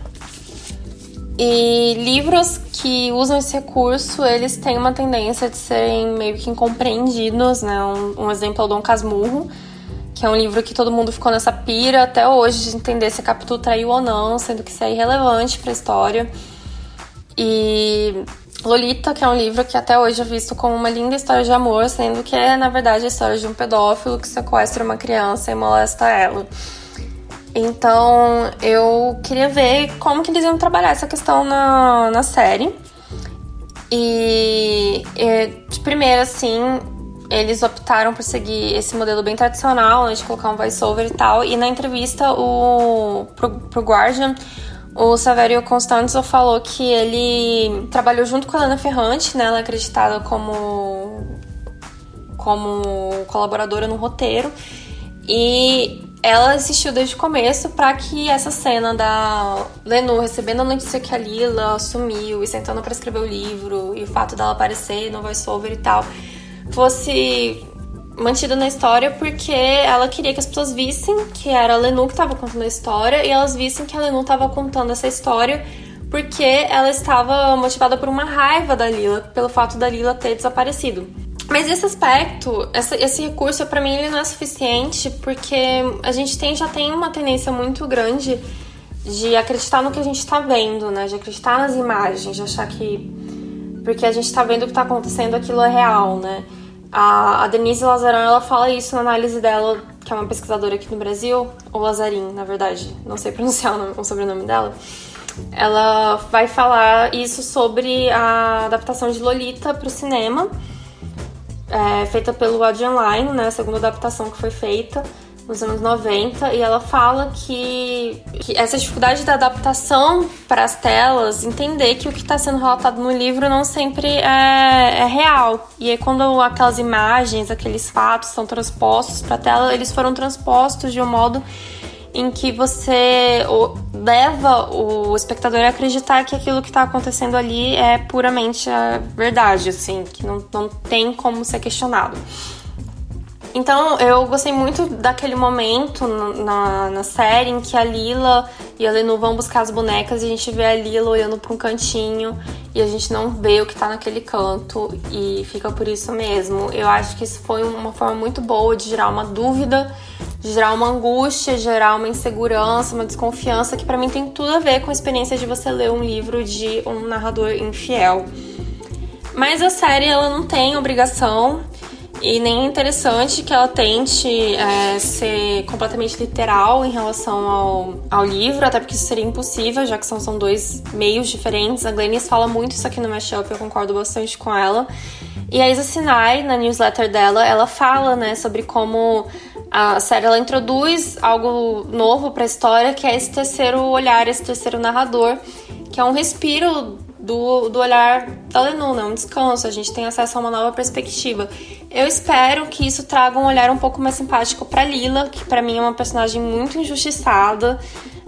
E 1.38 1.94
livros 1.94 2.60
que 2.74 3.14
usam 3.14 3.38
esse 3.38 3.54
recurso, 3.54 4.26
eles 4.26 4.58
têm 4.58 4.78
uma 4.78 4.92
tendência 4.92 5.50
de 5.50 5.56
serem 5.56 6.08
meio 6.18 6.38
que 6.38 6.50
incompreendidos, 6.50 7.62
né? 7.62 7.86
Um, 7.86 8.26
um 8.26 8.32
exemplo 8.32 8.62
é 8.62 8.66
o 8.66 8.68
Dom 8.68 8.82
Casmurro, 8.82 9.50
que 10.14 10.26
é 10.26 10.30
um 10.30 10.36
livro 10.36 10.62
que 10.62 10.74
todo 10.74 10.92
mundo 10.92 11.10
ficou 11.10 11.32
nessa 11.32 11.54
pira 11.54 12.04
até 12.04 12.28
hoje 12.28 12.70
de 12.70 12.76
entender 12.76 13.10
se 13.12 13.22
a 13.22 13.24
Capitu 13.24 13.58
traiu 13.58 13.88
ou 13.88 14.02
não, 14.02 14.38
sendo 14.38 14.62
que 14.62 14.72
isso 14.72 14.84
é 14.84 14.92
irrelevante 14.92 15.58
para 15.58 15.70
a 15.70 15.74
história. 15.74 16.30
E 17.38 18.26
Lolita, 18.64 19.14
que 19.14 19.24
é 19.24 19.28
um 19.28 19.36
livro 19.36 19.64
que 19.64 19.78
até 19.78 19.98
hoje 19.98 20.22
é 20.22 20.26
visto 20.26 20.54
como 20.54 20.76
uma 20.76 20.90
linda 20.90 21.16
história 21.16 21.44
de 21.44 21.52
amor, 21.52 21.90
sendo 21.90 22.24
que 22.24 22.36
é, 22.36 22.58
na 22.58 22.70
verdade, 22.70 23.06
a 23.06 23.08
história 23.08 23.38
de 23.38 23.48
um 23.48 23.54
pedófilo 23.54 24.20
que 24.20 24.28
sequestra 24.28 24.84
uma 24.84 24.98
criança 24.98 25.52
e 25.52 25.56
molesta 25.56 26.08
ela. 26.08 26.46
Então, 27.56 28.52
eu 28.62 29.20
queria 29.24 29.50
ver 29.50 29.98
como 29.98 30.22
que 30.22 30.32
eles 30.32 30.44
iam 30.44 30.58
trabalhar 30.58 30.92
essa 30.92 31.08
questão 31.08 31.44
na, 31.44 32.12
na 32.12 32.22
série. 32.22 32.76
E, 33.92 35.04
de 35.70 35.80
primeira, 35.80 36.22
assim, 36.22 36.60
eles 37.30 37.64
optaram 37.64 38.14
por 38.14 38.24
seguir 38.24 38.76
esse 38.76 38.96
modelo 38.96 39.24
bem 39.24 39.36
tradicional, 39.36 40.06
né, 40.06 40.14
de 40.14 40.24
colocar 40.24 40.50
um 40.50 40.56
voiceover 40.56 41.08
e 41.08 41.12
tal. 41.12 41.44
E 41.44 41.56
na 41.56 41.68
entrevista 41.68 42.34
o, 42.34 43.26
pro, 43.36 43.52
pro 43.52 43.82
Guardian, 43.82 44.36
O 45.02 45.16
Saverio 45.16 45.64
Constanzo 45.64 46.22
falou 46.22 46.60
que 46.60 46.84
ele 46.84 47.88
trabalhou 47.88 48.26
junto 48.26 48.46
com 48.46 48.58
a 48.58 48.60
Helena 48.60 48.78
Ferrante, 48.78 49.38
né? 49.38 49.46
Ela 49.46 49.60
é 49.60 49.62
acreditada 49.62 50.20
como, 50.20 51.40
como 52.36 53.24
colaboradora 53.28 53.88
no 53.88 53.96
roteiro. 53.96 54.52
E 55.26 56.06
ela 56.22 56.52
assistiu 56.52 56.92
desde 56.92 57.16
o 57.16 57.18
começo 57.18 57.70
para 57.70 57.94
que 57.94 58.30
essa 58.30 58.52
cena 58.52 58.94
da 58.94 59.66
Lenu 59.86 60.20
recebendo 60.20 60.64
a 60.64 60.66
notícia 60.66 61.00
que 61.00 61.16
a 61.16 61.18
Lila 61.18 61.80
sumiu 61.80 62.44
e 62.44 62.48
sentando 62.48 62.82
para 62.82 62.92
escrever 62.92 63.20
o 63.20 63.26
livro 63.26 63.94
e 63.96 64.04
o 64.04 64.08
fato 64.08 64.36
dela 64.36 64.52
aparecer 64.52 65.10
no 65.10 65.22
voiceover 65.22 65.72
e 65.72 65.78
tal 65.78 66.04
fosse 66.72 67.66
mantida 68.20 68.56
na 68.56 68.68
história 68.68 69.12
porque 69.12 69.52
ela 69.52 70.08
queria 70.08 70.34
que 70.34 70.40
as 70.40 70.46
pessoas 70.46 70.74
vissem 70.74 71.28
que 71.34 71.50
era 71.50 71.74
a 71.74 71.78
Lenu 71.78 72.06
que 72.06 72.14
estava 72.14 72.36
contando 72.36 72.62
a 72.62 72.68
história 72.68 73.26
e 73.26 73.30
elas 73.30 73.56
vissem 73.56 73.86
que 73.86 73.96
a 73.96 74.02
Lenu 74.02 74.22
estava 74.22 74.50
contando 74.50 74.92
essa 74.92 75.08
história 75.08 75.66
porque 76.10 76.44
ela 76.44 76.90
estava 76.90 77.56
motivada 77.56 77.98
por 77.98 78.10
uma 78.10 78.26
raiva 78.26 78.76
da 78.76 78.90
Lila, 78.90 79.22
pelo 79.22 79.48
fato 79.48 79.78
da 79.78 79.88
Lila 79.88 80.14
ter 80.16 80.36
desaparecido. 80.36 81.08
Mas 81.48 81.68
esse 81.68 81.86
aspecto, 81.86 82.70
essa, 82.74 82.96
esse 82.96 83.24
recurso, 83.24 83.66
para 83.66 83.82
mim, 83.82 83.96
ele 83.96 84.10
não 84.10 84.20
é 84.20 84.24
suficiente 84.24 85.10
porque 85.10 85.56
a 86.04 86.12
gente 86.12 86.38
tem, 86.38 86.56
já 86.56 86.68
tem 86.68 86.92
uma 86.92 87.10
tendência 87.10 87.52
muito 87.52 87.88
grande 87.88 88.40
de 89.04 89.36
acreditar 89.36 89.82
no 89.82 89.90
que 89.90 90.00
a 90.00 90.04
gente 90.04 90.20
está 90.20 90.40
vendo, 90.40 90.92
né? 90.92 91.08
De 91.08 91.16
acreditar 91.16 91.58
nas 91.58 91.76
imagens, 91.76 92.36
de 92.36 92.42
achar 92.44 92.68
que. 92.68 93.12
Porque 93.84 94.06
a 94.06 94.12
gente 94.12 94.26
está 94.26 94.44
vendo 94.44 94.64
o 94.64 94.66
que 94.66 94.72
está 94.72 94.84
acontecendo, 94.84 95.36
aquilo 95.36 95.62
é 95.62 95.70
real, 95.70 96.18
né? 96.18 96.44
A, 96.92 97.44
a 97.44 97.48
Denise 97.48 97.84
Lazarão, 97.84 98.20
ela 98.20 98.42
fala 98.42 98.70
isso 98.70 98.96
na 98.96 99.02
análise 99.02 99.40
dela, 99.40 99.82
que 100.04 100.12
é 100.12 100.16
uma 100.16 100.28
pesquisadora 100.28 100.76
aqui 100.76 100.90
no 100.90 100.98
Brasil, 100.98 101.48
ou 101.72 101.82
Lazarin, 101.82 102.34
na 102.34 102.44
verdade, 102.44 102.96
não 103.06 103.18
sei 103.18 103.32
pronunciar 103.34 103.76
o, 103.76 103.78
nome, 103.78 103.94
o 103.96 104.04
sobrenome 104.04 104.44
dela. 104.44 104.74
Ela 105.52 106.16
vai 106.16 106.48
falar 106.48 107.14
isso 107.14 107.44
sobre 107.44 108.10
a 108.10 108.66
adaptação 108.66 109.12
de 109.12 109.20
Lolita 109.20 109.74
para 109.74 109.88
o 109.88 109.90
cinema, 109.90 110.50
é, 111.70 112.06
feita 112.08 112.34
pelo 112.34 112.64
Adrian 112.64 112.92
Lyne, 112.92 113.32
né, 113.32 113.48
a 113.48 113.52
segunda 113.52 113.78
adaptação 113.78 114.30
que 114.32 114.38
foi 114.38 114.50
feita 114.50 115.04
nos 115.50 115.64
anos 115.64 115.82
90, 115.82 116.54
e 116.54 116.62
ela 116.62 116.80
fala 116.80 117.32
que, 117.34 118.22
que 118.40 118.56
essa 118.56 118.78
dificuldade 118.78 119.24
da 119.24 119.34
adaptação 119.34 120.30
para 120.48 120.64
as 120.64 120.76
telas, 120.76 121.44
entender 121.44 121.96
que 121.96 122.08
o 122.08 122.12
que 122.12 122.22
está 122.22 122.38
sendo 122.38 122.60
relatado 122.60 123.02
no 123.02 123.12
livro 123.12 123.50
não 123.50 123.64
sempre 123.64 124.08
é, 124.08 125.00
é, 125.00 125.06
real. 125.06 125.68
E 125.80 125.90
aí, 125.90 125.98
quando 125.98 126.40
aquelas 126.40 126.78
imagens, 126.78 127.50
aqueles 127.50 127.90
fatos 127.90 128.30
são 128.30 128.46
transpostos 128.46 129.24
para 129.24 129.36
a 129.36 129.38
tela, 129.40 129.74
eles 129.74 129.92
foram 129.92 130.14
transpostos 130.14 130.94
de 130.94 131.02
um 131.02 131.08
modo 131.08 131.42
em 132.14 132.30
que 132.30 132.52
você 132.52 133.44
leva 133.92 134.70
o 134.72 135.16
espectador 135.16 135.62
a 135.62 135.70
acreditar 135.70 136.24
que 136.26 136.36
aquilo 136.36 136.62
que 136.62 136.70
está 136.70 136.84
acontecendo 136.84 137.36
ali 137.36 137.76
é 137.76 137.98
puramente 137.98 138.70
a 138.70 139.00
verdade, 139.16 139.70
assim, 139.70 140.04
que 140.04 140.24
não, 140.26 140.46
não 140.54 140.70
tem 140.70 141.12
como 141.12 141.44
ser 141.44 141.60
questionado. 141.60 142.16
Então, 143.54 144.00
eu 144.00 144.28
gostei 144.28 144.54
muito 144.54 144.86
daquele 144.86 145.36
momento 145.36 146.08
na, 146.08 146.90
na 146.90 147.04
série 147.04 147.50
em 147.50 147.60
que 147.60 147.76
a 147.76 147.84
Lila 147.84 148.48
e 148.78 148.86
a 148.86 148.92
Lenu 148.92 149.18
vão 149.18 149.36
buscar 149.36 149.62
as 149.62 149.72
bonecas 149.72 150.22
e 150.22 150.26
a 150.26 150.30
gente 150.30 150.52
vê 150.52 150.66
a 150.66 150.76
Lila 150.76 151.10
olhando 151.10 151.38
para 151.38 151.52
um 151.52 151.58
cantinho 151.58 152.38
e 152.76 152.82
a 152.82 152.86
gente 152.86 153.12
não 153.12 153.32
vê 153.32 153.60
o 153.60 153.66
que 153.66 153.76
tá 153.76 153.90
naquele 153.90 154.22
canto 154.22 154.96
e 155.12 155.44
fica 155.46 155.72
por 155.72 155.88
isso 155.88 156.12
mesmo. 156.12 156.70
Eu 156.72 156.88
acho 156.88 157.18
que 157.18 157.24
isso 157.24 157.40
foi 157.40 157.64
uma 157.64 157.92
forma 157.92 158.16
muito 158.16 158.40
boa 158.40 158.76
de 158.76 158.88
gerar 158.88 159.10
uma 159.10 159.26
dúvida, 159.26 159.96
de 160.40 160.54
gerar 160.54 160.72
uma 160.74 160.88
angústia, 160.88 161.58
gerar 161.58 161.96
uma 161.96 162.08
insegurança, 162.08 162.94
uma 162.94 163.06
desconfiança 163.06 163.76
que 163.76 163.84
para 163.84 163.98
mim 163.98 164.10
tem 164.10 164.30
tudo 164.30 164.54
a 164.54 164.60
ver 164.60 164.82
com 164.82 164.92
a 164.92 164.94
experiência 164.94 165.36
de 165.38 165.48
você 165.48 165.72
ler 165.72 165.92
um 165.92 166.04
livro 166.04 166.44
de 166.44 166.84
um 166.86 167.08
narrador 167.08 167.52
infiel. 167.52 168.26
Mas 169.34 169.62
a 169.62 169.72
série 169.72 170.06
ela 170.06 170.30
não 170.30 170.46
tem 170.46 170.78
obrigação 170.78 171.62
e 172.22 172.40
nem 172.40 172.64
é 172.64 172.66
interessante 172.66 173.44
que 173.44 173.54
ela 173.54 173.68
tente 173.68 174.28
é, 174.56 175.00
ser 175.00 175.64
completamente 175.66 176.18
literal 176.18 176.84
em 176.84 176.92
relação 176.92 177.48
ao, 177.50 177.94
ao 178.12 178.26
livro, 178.26 178.66
até 178.66 178.80
porque 178.80 178.96
isso 178.96 179.06
seria 179.06 179.24
impossível, 179.24 179.86
já 179.86 179.98
que 179.98 180.06
são, 180.06 180.20
são 180.20 180.38
dois 180.38 180.84
meios 180.94 181.30
diferentes. 181.30 181.86
A 181.86 181.92
Glennis 181.92 182.28
fala 182.28 182.48
muito 182.48 182.74
isso 182.74 182.86
aqui 182.86 183.00
no 183.00 183.08
Mashup, 183.08 183.50
eu 183.50 183.58
concordo 183.58 183.94
bastante 183.94 184.38
com 184.38 184.54
ela. 184.54 184.88
E 185.52 185.62
a 185.62 185.70
Isa 185.70 185.84
Sinai, 185.84 186.44
na 186.44 186.58
newsletter 186.58 187.10
dela, 187.10 187.46
ela 187.46 187.66
fala 187.66 188.16
né, 188.16 188.36
sobre 188.36 188.64
como 188.64 189.26
a 189.72 190.00
série 190.00 190.26
ela 190.26 190.38
introduz 190.38 191.18
algo 191.22 191.86
novo 191.90 192.32
para 192.32 192.44
a 192.44 192.46
história, 192.46 192.94
que 192.94 193.08
é 193.08 193.16
esse 193.16 193.32
terceiro 193.32 193.82
olhar, 193.84 194.28
esse 194.28 194.44
terceiro 194.44 194.78
narrador, 194.78 195.38
que 195.92 196.00
é 196.00 196.04
um 196.04 196.12
respiro 196.12 197.00
do, 197.30 197.70
do 197.70 197.78
olhar 197.78 198.28
da 198.52 198.62
Lenu, 198.62 198.96
né? 198.96 199.04
um 199.04 199.14
descanso, 199.14 199.68
a 199.68 199.70
gente 199.70 199.94
tem 199.94 200.08
acesso 200.08 200.36
a 200.36 200.42
uma 200.42 200.50
nova 200.50 200.72
perspectiva. 200.72 201.48
Eu 201.92 202.08
espero 202.08 202.66
que 202.66 202.88
isso 202.88 203.04
traga 203.04 203.38
um 203.38 203.46
olhar 203.46 203.70
um 203.70 203.78
pouco 203.78 204.02
mais 204.02 204.16
simpático 204.16 204.66
para 204.66 204.84
Lila, 204.84 205.30
que 205.30 205.46
para 205.46 205.62
mim 205.62 205.78
é 205.78 205.82
uma 205.82 205.94
personagem 205.94 206.42
muito 206.42 206.80
injustiçada. 206.80 207.80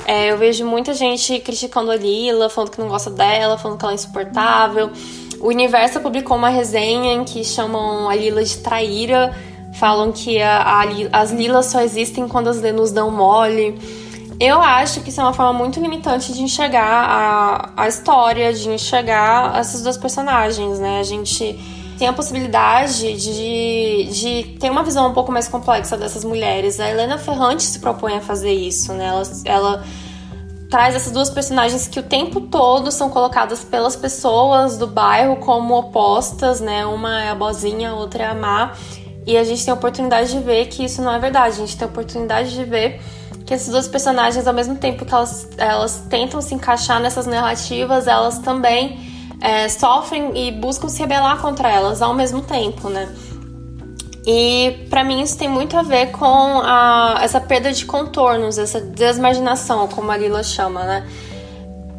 É, 0.06 0.32
eu 0.32 0.38
vejo 0.38 0.64
muita 0.68 0.94
gente 0.94 1.40
criticando 1.40 1.90
a 1.90 1.96
Lila, 1.96 2.48
falando 2.48 2.70
que 2.70 2.80
não 2.80 2.90
gosta 2.90 3.10
dela, 3.10 3.58
falando 3.58 3.80
que 3.80 3.86
ela 3.86 3.94
é 3.94 3.96
insuportável. 3.96 4.92
O 5.40 5.48
Universo 5.48 6.00
publicou 6.00 6.38
uma 6.38 6.50
resenha 6.50 7.14
em 7.14 7.24
que 7.24 7.44
chamam 7.44 8.08
a 8.08 8.16
Lila 8.16 8.44
de 8.44 8.58
traíra, 8.60 9.36
falam 9.74 10.12
que 10.12 10.40
a, 10.40 10.62
a, 10.62 10.84
as 11.12 11.32
Lilas 11.32 11.66
só 11.66 11.82
existem 11.82 12.28
quando 12.28 12.50
as 12.50 12.62
Lenus 12.62 12.92
dão 12.92 13.10
mole. 13.10 13.80
Eu 14.44 14.60
acho 14.60 15.02
que 15.02 15.10
isso 15.10 15.22
é 15.22 15.24
uma 15.24 15.34
forma 15.34 15.54
muito 15.54 15.80
limitante 15.80 16.34
de 16.34 16.42
enxergar 16.42 16.82
a, 16.84 17.84
a 17.84 17.88
história, 17.88 18.52
de 18.52 18.70
enxergar 18.70 19.56
essas 19.56 19.84
duas 19.84 19.98
personagens, 19.98 20.80
né? 20.80 21.00
A 21.00 21.04
gente 21.04 21.60
tem 22.00 22.08
a 22.08 22.14
possibilidade 22.14 23.14
de, 23.18 24.10
de 24.12 24.58
ter 24.60 24.72
uma 24.72 24.82
visão 24.82 25.12
um 25.12 25.14
pouco 25.14 25.32
mais 25.32 25.48
complexa 25.48 25.96
dessas 25.96 26.26
mulheres. 26.26 26.80
A 26.80 26.90
Helena 26.90 27.20
Ferrante 27.20 27.62
se 27.62 27.78
propõe 27.78 28.16
a 28.16 28.20
fazer 28.20 28.52
isso, 28.52 28.92
né? 28.94 29.10
Ela, 29.10 29.24
ela 29.46 29.84
traz 30.72 30.96
essas 30.96 31.12
duas 31.12 31.30
personagens 31.30 31.88
que 31.88 32.00
o 32.00 32.04
tempo 32.04 32.42
todo 32.42 32.92
são 32.92 33.12
colocadas 33.12 33.64
pelas 33.64 33.96
pessoas 33.96 34.76
do 34.76 34.88
bairro 34.88 35.36
como 35.36 35.78
opostas, 35.78 36.60
né? 36.60 36.84
Uma 36.84 37.26
é 37.26 37.30
a 37.30 37.36
bozinha, 37.36 37.92
a 37.92 37.94
outra 37.94 38.24
é 38.24 38.28
a 38.28 38.34
má. 38.34 38.74
E 39.24 39.38
a 39.38 39.44
gente 39.44 39.64
tem 39.64 39.72
a 39.72 39.76
oportunidade 39.76 40.32
de 40.32 40.40
ver 40.40 40.66
que 40.66 40.84
isso 40.84 41.00
não 41.00 41.14
é 41.14 41.20
verdade. 41.20 41.58
A 41.58 41.58
gente 41.60 41.78
tem 41.78 41.88
a 41.88 41.92
oportunidade 41.92 42.56
de 42.56 42.64
ver 42.64 43.00
que 43.46 43.54
essas 43.54 43.70
duas 43.70 43.88
personagens, 43.88 44.48
ao 44.48 44.54
mesmo 44.54 44.76
tempo 44.76 45.06
que 45.06 45.14
elas, 45.14 45.50
elas 45.58 46.04
tentam 46.10 46.42
se 46.42 46.54
encaixar 46.54 47.00
nessas 47.00 47.26
narrativas, 47.26 48.08
elas 48.08 48.40
também 48.40 49.00
é, 49.42 49.68
sofrem 49.68 50.32
e 50.36 50.52
buscam 50.52 50.88
se 50.88 51.00
rebelar 51.00 51.40
contra 51.40 51.70
elas 51.70 52.02
ao 52.02 52.14
mesmo 52.14 52.42
tempo, 52.42 52.90
né? 52.90 53.10
E 54.26 54.86
para 54.90 55.04
mim 55.04 55.22
isso 55.22 55.38
tem 55.38 55.50
muito 55.50 55.76
a 55.76 55.82
ver 55.82 56.12
com 56.12 56.62
a, 56.64 57.20
essa 57.22 57.42
perda 57.42 57.72
de 57.72 57.86
contornos, 57.86 58.58
essa 58.60 58.80
desmarginação, 58.80 59.88
como 59.88 60.12
a 60.12 60.18
Lila 60.18 60.44
chama, 60.44 60.84
né? 60.84 61.08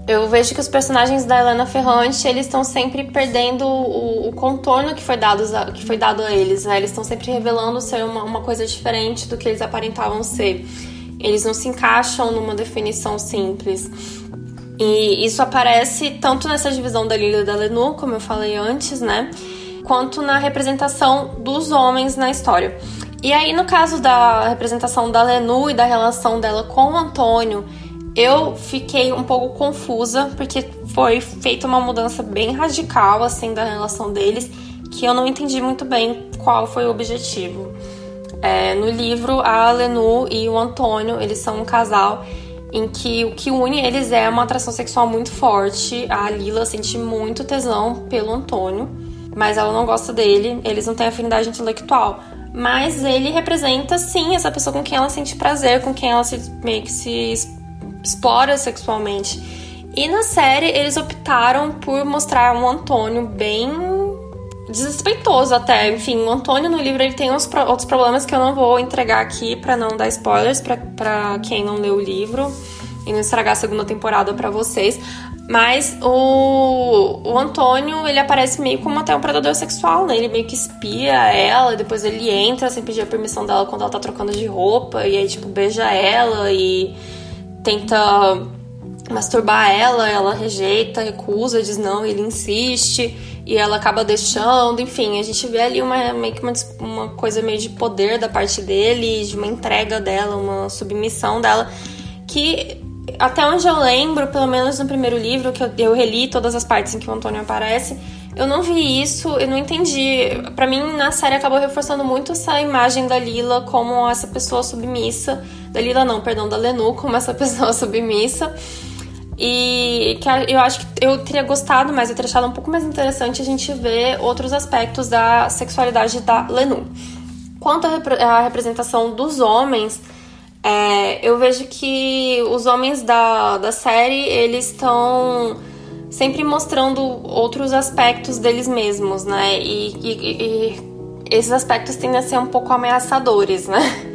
Eu 0.07 0.29
vejo 0.29 0.55
que 0.55 0.61
os 0.61 0.69
personagens 0.69 1.25
da 1.25 1.39
Helena 1.41 1.65
Ferrante, 1.65 2.27
eles 2.27 2.47
estão 2.47 2.65
sempre 2.65 3.05
perdendo 3.05 3.65
o, 3.65 4.29
o, 4.29 4.33
contorno 4.33 4.95
que 4.95 5.03
foi, 5.03 5.17
dado, 5.17 5.73
que 5.73 5.85
foi 5.85 5.97
dado 5.97 6.23
a 6.23 6.33
eles, 6.33 6.65
né? 6.65 6.77
Eles 6.77 6.91
estão 6.91 7.05
sempre 7.05 7.31
revelando 7.31 7.81
ser 7.81 8.05
uma, 8.05 8.25
uma 8.25 8.41
coisa 8.41 8.67
diferente 8.67 9.29
do 9.29 9.37
que 9.37 9.49
eles 9.49 9.63
aparentavam 9.63 10.23
ser. 10.25 10.67
Eles 11.21 11.45
não 11.45 11.55
se 11.55 11.69
encaixam 11.69 12.33
numa 12.33 12.55
definição 12.55 13.19
simples. 13.19 13.91
E 14.79 15.25
isso 15.25 15.41
aparece 15.43 16.19
tanto 16.21 16.49
nessa 16.49 16.71
divisão 16.71 17.07
da 17.07 17.17
Lilia 17.17 17.41
e 17.41 17.45
da 17.45 17.55
Lenu, 17.55 17.95
como 17.95 18.15
eu 18.15 18.21
falei 18.21 18.57
antes, 18.57 19.01
né? 19.01 19.31
Quanto 19.85 20.23
na 20.23 20.39
representação 20.39 21.37
dos 21.41 21.71
homens 21.71 22.17
na 22.17 22.31
história. 22.31 22.77
E 23.23 23.33
aí, 23.33 23.53
no 23.53 23.65
caso 23.65 24.01
da 24.01 24.49
representação 24.49 25.11
da 25.11 25.23
Lenu 25.23 25.71
e 25.71 25.75
da 25.75 25.85
relação 25.85 26.41
dela 26.41 26.65
com 26.65 26.93
o 26.93 26.97
Antônio, 26.97 27.65
eu 28.17 28.57
fiquei 28.57 29.13
um 29.13 29.23
pouco 29.23 29.57
confusa, 29.57 30.31
porque 30.37 30.69
foi 30.95 31.21
feita 31.21 31.67
uma 31.67 31.81
mudança 31.81 32.23
bem 32.23 32.53
radical, 32.53 33.23
assim, 33.23 33.55
da 33.55 33.65
relação 33.65 34.13
deles, 34.13 34.51
que 34.91 35.07
eu 35.07 35.15
não 35.15 35.27
entendi 35.27 35.61
muito 35.61 35.85
bem 35.85 36.29
qual 36.43 36.67
foi 36.67 36.85
o 36.85 36.91
objetivo. 36.91 37.73
É, 38.43 38.75
no 38.75 38.91
livro, 38.91 39.41
a 39.41 39.71
Lenu 39.71 40.27
e 40.29 40.49
o 40.49 40.59
Antônio, 40.59 41.21
eles 41.21 41.39
são 41.39 41.63
um 41.63 41.65
casal 41.65 42.25
em 42.73 42.89
que 42.89 43.25
o 43.25 43.33
que 43.33 43.51
une 43.51 43.81
eles 43.81 44.11
é 44.11 44.29
uma 44.29 44.43
atração 44.43 44.73
sexual 44.73 45.07
muito 45.07 45.31
forte. 45.31 46.07
A 46.11 46.29
Lila 46.31 46.67
sente 46.67 46.99
muito 46.99 47.45
tesão 47.45 48.07
pelo 48.09 48.33
Antônio, 48.33 48.91
mas 49.37 49.57
ela 49.57 49.73
não 49.73 49.87
gosta 49.87 50.13
dele, 50.13 50.61
eles 50.65 50.87
não 50.87 50.95
têm 50.95 51.07
afinidade 51.07 51.49
intelectual. 51.49 52.21
Mas 52.53 53.05
ele 53.05 53.31
representa, 53.31 53.97
sim, 53.97 54.35
essa 54.35 54.51
pessoa 54.51 54.75
com 54.75 54.83
quem 54.83 54.99
ela 54.99 55.09
sente 55.09 55.37
prazer, 55.37 55.81
com 55.81 55.95
quem 55.95 56.11
ela 56.11 56.25
se, 56.25 56.51
meio 56.63 56.83
que 56.83 56.93
se 56.93 57.33
explora 58.03 58.59
sexualmente. 58.59 59.41
E 59.95 60.09
na 60.09 60.23
série, 60.23 60.67
eles 60.67 60.97
optaram 60.97 61.73
por 61.73 62.05
mostrar 62.05 62.57
um 62.57 62.69
Antônio 62.69 63.27
bem 63.27 63.71
desrespeitoso 64.73 65.55
até. 65.55 65.95
Enfim, 65.95 66.19
o 66.19 66.31
Antônio 66.31 66.69
no 66.71 66.79
livro 66.79 67.03
ele 67.03 67.15
tem 67.15 67.31
uns 67.31 67.47
pro, 67.47 67.61
outros 67.69 67.87
problemas 67.87 68.27
que 68.27 68.35
eu 68.35 68.39
não 68.39 68.55
vou 68.55 68.79
entregar 68.79 69.21
aqui 69.21 69.55
para 69.55 69.77
não 69.77 69.97
dar 69.97 70.09
spoilers 70.09 70.61
para 70.61 71.39
quem 71.41 71.65
não 71.65 71.77
leu 71.77 71.97
o 71.97 72.01
livro. 72.01 72.53
e 73.07 73.13
não 73.13 73.21
estragar 73.21 73.53
a 73.53 73.57
segunda 73.57 73.85
temporada 73.85 74.33
para 74.35 74.51
vocês. 74.51 74.99
Mas 75.49 75.97
o, 76.01 77.21
o 77.25 77.39
Antônio, 77.39 78.07
ele 78.07 78.19
aparece 78.19 78.61
meio 78.61 78.79
como 78.79 78.99
até 78.99 79.15
um 79.15 79.21
predador 79.21 79.55
sexual, 79.55 80.07
né? 80.07 80.17
Ele 80.17 80.29
meio 80.29 80.47
que 80.47 80.55
espia 80.55 81.33
ela, 81.33 81.75
depois 81.77 82.05
ele 82.05 82.31
entra 82.31 82.71
sem 82.71 82.83
pedir 82.83 83.03
a 83.03 83.07
permissão 83.07 83.45
dela 83.45 83.67
quando 83.67 83.83
ela 83.83 83.91
tá 83.91 83.99
trocando 83.99 84.33
de 84.33 84.47
roupa, 84.47 85.07
e 85.07 85.17
aí, 85.17 85.27
tipo, 85.27 85.49
beija 85.49 85.85
ela 85.85 86.51
e 86.53 86.95
tenta 87.65 88.41
masturbar 89.11 89.71
ela, 89.71 90.09
ela 90.09 90.33
rejeita, 90.33 91.03
recusa, 91.03 91.61
diz 91.63 91.77
não, 91.77 92.07
ele 92.07 92.23
insiste 92.23 93.15
e 93.45 93.57
ela 93.57 93.77
acaba 93.77 94.05
deixando, 94.05 94.81
enfim, 94.81 95.19
a 95.19 95.23
gente 95.23 95.47
vê 95.49 95.61
ali 95.61 95.83
uma, 95.83 96.13
meio 96.13 96.35
que 96.35 96.43
uma, 96.43 96.53
uma 96.79 97.09
coisa 97.11 97.43
meio 97.43 97.59
de 97.59 97.71
poder 97.71 98.19
da 98.19 98.29
parte 98.29 98.63
dele, 98.63 99.25
de 99.25 99.37
uma 99.37 99.47
entrega 99.47 100.01
dela, 100.01 100.37
uma 100.37 100.69
submissão 100.69 101.41
dela, 101.41 101.71
que 102.27 102.81
até 103.19 103.45
onde 103.45 103.67
eu 103.67 103.79
lembro, 103.79 104.29
pelo 104.29 104.47
menos 104.47 104.79
no 104.79 104.87
primeiro 104.87 105.19
livro, 105.19 105.53
que 105.53 105.63
eu, 105.63 105.71
eu 105.79 105.93
reli 105.93 106.29
todas 106.29 106.55
as 106.55 106.65
partes 106.65 106.95
em 106.95 106.99
que 106.99 107.11
o 107.11 107.13
Antônio 107.13 107.41
aparece, 107.41 107.99
eu 108.35 108.47
não 108.47 108.63
vi 108.63 109.03
isso, 109.03 109.29
eu 109.39 109.47
não 109.47 109.59
entendi. 109.59 110.31
Para 110.57 110.67
mim, 110.67 110.95
na 110.95 111.11
série 111.11 111.35
acabou 111.35 111.59
reforçando 111.59 112.03
muito 112.03 112.33
essa 112.33 112.61
imagem 112.61 113.07
da 113.07 113.19
Lila 113.19 113.63
como 113.63 114.09
essa 114.09 114.27
pessoa 114.27 114.63
submissa. 114.63 115.45
Da 115.69 115.81
Lila 115.81 116.05
não, 116.05 116.21
perdão, 116.21 116.49
da 116.49 116.57
Lenu 116.57 116.95
como 116.95 117.15
essa 117.15 117.35
pessoa 117.35 117.73
submissa. 117.75 118.55
E 119.39 120.19
que 120.21 120.53
eu 120.53 120.59
acho 120.61 120.81
que 120.81 121.05
eu 121.05 121.25
teria 121.25 121.43
gostado, 121.43 121.93
mas 121.93 122.11
eu 122.11 122.17
teria 122.17 122.29
achado 122.29 122.47
um 122.47 122.53
pouco 122.53 122.71
mais 122.71 122.85
interessante 122.85 123.41
a 123.41 123.45
gente 123.45 123.73
ver 123.73 124.21
outros 124.21 124.53
aspectos 124.53 125.09
da 125.09 125.49
sexualidade 125.49 126.21
da 126.21 126.47
Lenu. 126.49 126.87
Quanto 127.59 127.87
à 127.87 128.41
representação 128.43 129.15
dos 129.15 129.41
homens, 129.41 130.01
é, 130.63 131.27
eu 131.27 131.39
vejo 131.39 131.65
que 131.67 132.43
os 132.51 132.67
homens 132.67 133.03
da, 133.03 133.59
da 133.59 133.73
série, 133.73 134.21
eles 134.29 134.71
estão 134.71 135.57
sempre 136.11 136.45
mostrando 136.45 137.01
outros 137.01 137.73
aspectos 137.73 138.39
deles 138.39 138.69
mesmos, 138.69 139.25
né? 139.25 139.59
E, 139.59 139.89
e, 139.97 140.77
e, 140.77 140.93
esses 141.31 141.51
aspectos 141.51 141.97
tendem 141.97 142.19
a 142.19 142.23
ser 142.23 142.39
um 142.39 142.47
pouco 142.47 142.73
ameaçadores, 142.73 143.67
né? 143.67 143.81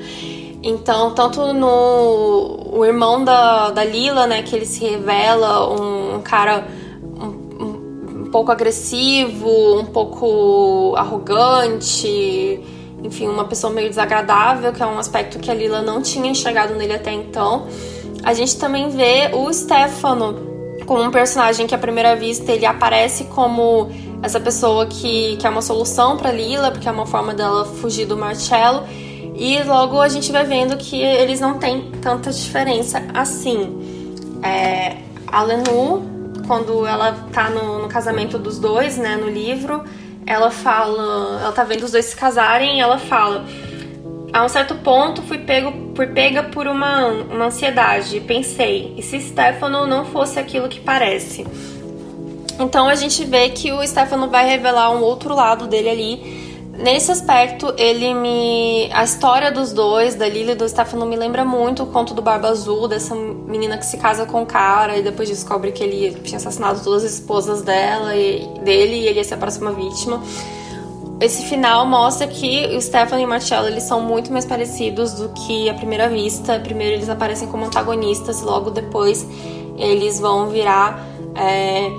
Então, 0.64 1.14
tanto 1.14 1.54
no 1.54 2.58
o 2.74 2.86
irmão 2.86 3.24
da, 3.24 3.72
da 3.72 3.84
Lila, 3.84 4.28
né, 4.28 4.42
que 4.42 4.56
ele 4.56 4.66
se 4.66 4.84
revela 4.84 5.70
um, 5.70 6.16
um 6.16 6.22
cara 6.22 6.68
um, 7.04 8.26
um 8.26 8.32
pouco 8.32 8.52
agressivo, 8.52 9.80
um 9.80 9.86
pouco 9.86 10.94
arrogante, 10.96 12.62
enfim, 13.04 13.28
uma 13.28 13.46
pessoa 13.46 13.72
meio 13.72 13.90
desagradável, 13.90 14.74
que 14.74 14.82
é 14.82 14.86
um 14.86 15.00
aspecto 15.00 15.40
que 15.40 15.50
a 15.50 15.54
Lila 15.54 15.82
não 15.82 16.02
tinha 16.02 16.30
enxergado 16.30 16.76
nele 16.76 16.94
até 16.94 17.12
então. 17.12 17.68
A 18.24 18.34
gente 18.34 18.58
também 18.58 18.90
vê 18.90 19.32
o 19.34 19.52
Stefano 19.54 20.48
como 20.86 21.04
um 21.04 21.12
personagem 21.12 21.68
que 21.68 21.76
à 21.76 21.78
primeira 21.78 22.16
vista 22.16 22.52
ele 22.52 22.66
aparece 22.66 23.26
como 23.26 23.90
essa 24.22 24.40
pessoa 24.40 24.86
que, 24.86 25.36
que 25.38 25.46
é 25.46 25.50
uma 25.50 25.62
solução 25.62 26.18
para 26.18 26.32
Lila, 26.32 26.72
porque 26.72 26.88
é 26.88 26.92
uma 26.92 27.06
forma 27.06 27.34
dela 27.34 27.66
fugir 27.66 28.06
do 28.06 28.18
Marcello. 28.18 28.84
E 29.38 29.62
logo 29.64 30.02
a 30.02 30.10
gente 30.10 30.32
vai 30.32 30.44
vendo 30.44 30.76
que 30.78 31.00
eles 31.00 31.40
não 31.40 31.60
têm 31.60 31.92
tanta 32.02 32.32
diferença 32.32 33.04
assim. 33.14 34.16
É, 34.44 34.98
a 35.28 35.44
Lenu, 35.44 36.34
quando 36.48 36.86
ela 36.86 37.14
tá 37.32 37.50
no, 37.50 37.84
no 37.84 37.88
casamento 37.88 38.40
dos 38.40 38.58
dois, 38.58 38.98
né, 38.98 39.16
no 39.16 39.30
livro, 39.30 39.84
ela 40.26 40.50
fala, 40.50 41.40
ela 41.42 41.52
tá 41.52 41.64
vendo 41.64 41.84
os 41.84 41.92
dois 41.92 42.06
se 42.06 42.16
casarem 42.16 42.78
e 42.78 42.82
ela 42.82 42.98
fala: 42.98 43.46
a 44.34 44.44
um 44.44 44.50
certo 44.50 44.76
ponto 44.76 45.22
fui 45.22 45.38
pego 45.38 45.72
por 45.94 46.08
pega 46.08 46.44
por 46.44 46.68
uma, 46.68 47.06
uma 47.08 47.46
ansiedade. 47.46 48.20
Pensei, 48.22 48.96
e 48.98 49.04
se 49.04 49.20
Stefano 49.20 49.86
não 49.86 50.06
fosse 50.06 50.40
aquilo 50.40 50.68
que 50.68 50.80
parece? 50.80 51.46
Então 52.60 52.88
a 52.88 52.96
gente 52.96 53.24
vê 53.24 53.50
que 53.50 53.72
o 53.72 53.86
Stefano 53.86 54.30
vai 54.30 54.48
revelar 54.48 54.90
um 54.92 55.02
outro 55.02 55.36
lado 55.36 55.68
dele 55.68 55.90
ali. 55.90 56.47
Nesse 56.78 57.12
aspecto, 57.12 57.74
ele 57.76 58.14
me. 58.14 58.88
A 58.94 59.04
história 59.04 59.52
dos 59.52 59.74
dois, 59.74 60.14
da 60.14 60.30
Lily 60.30 60.52
e 60.52 60.56
do 60.56 60.70
Stefano, 60.70 61.08
me 61.08 61.16
lembra 61.16 61.44
muito 61.44 61.82
o 61.82 61.88
conto 61.88 62.14
do 62.14 62.22
Barba 62.22 62.50
Azul, 62.50 62.88
dessa 62.88 63.16
menina 63.16 63.80
que 63.80 63.86
se 63.86 63.98
casa 63.98 64.28
com 64.28 64.44
o 64.44 64.46
cara 64.46 64.96
e 64.96 65.02
depois 65.02 65.28
descobre 65.28 65.72
que 65.72 65.84
ele 65.84 66.20
tinha 66.22 66.38
assassinado 66.38 66.80
todas 66.84 67.04
as 67.04 67.14
esposas 67.14 67.64
dela 67.64 68.16
e 68.16 68.48
dele 68.64 68.94
e 68.94 69.08
ele 69.08 69.18
ia 69.18 69.24
ser 69.24 69.34
a 69.34 69.38
próxima 69.38 69.72
vítima. 69.72 70.22
Esse 71.20 71.46
final 71.46 71.84
mostra 71.88 72.28
que 72.28 72.68
o 72.68 72.80
Stefano 72.80 73.24
e 73.24 73.26
o 73.26 73.28
Marcello 73.28 73.66
eles 73.66 73.82
são 73.82 74.00
muito 74.00 74.32
mais 74.32 74.46
parecidos 74.46 75.14
do 75.14 75.30
que 75.30 75.68
à 75.68 75.74
primeira 75.74 76.08
vista. 76.08 76.60
Primeiro 76.60 76.94
eles 76.94 77.10
aparecem 77.10 77.48
como 77.48 77.66
antagonistas, 77.66 78.42
logo 78.42 78.70
depois 78.70 79.28
eles 79.80 80.20
vão 80.20 80.50
virar 80.50 81.08
é, 81.36 81.90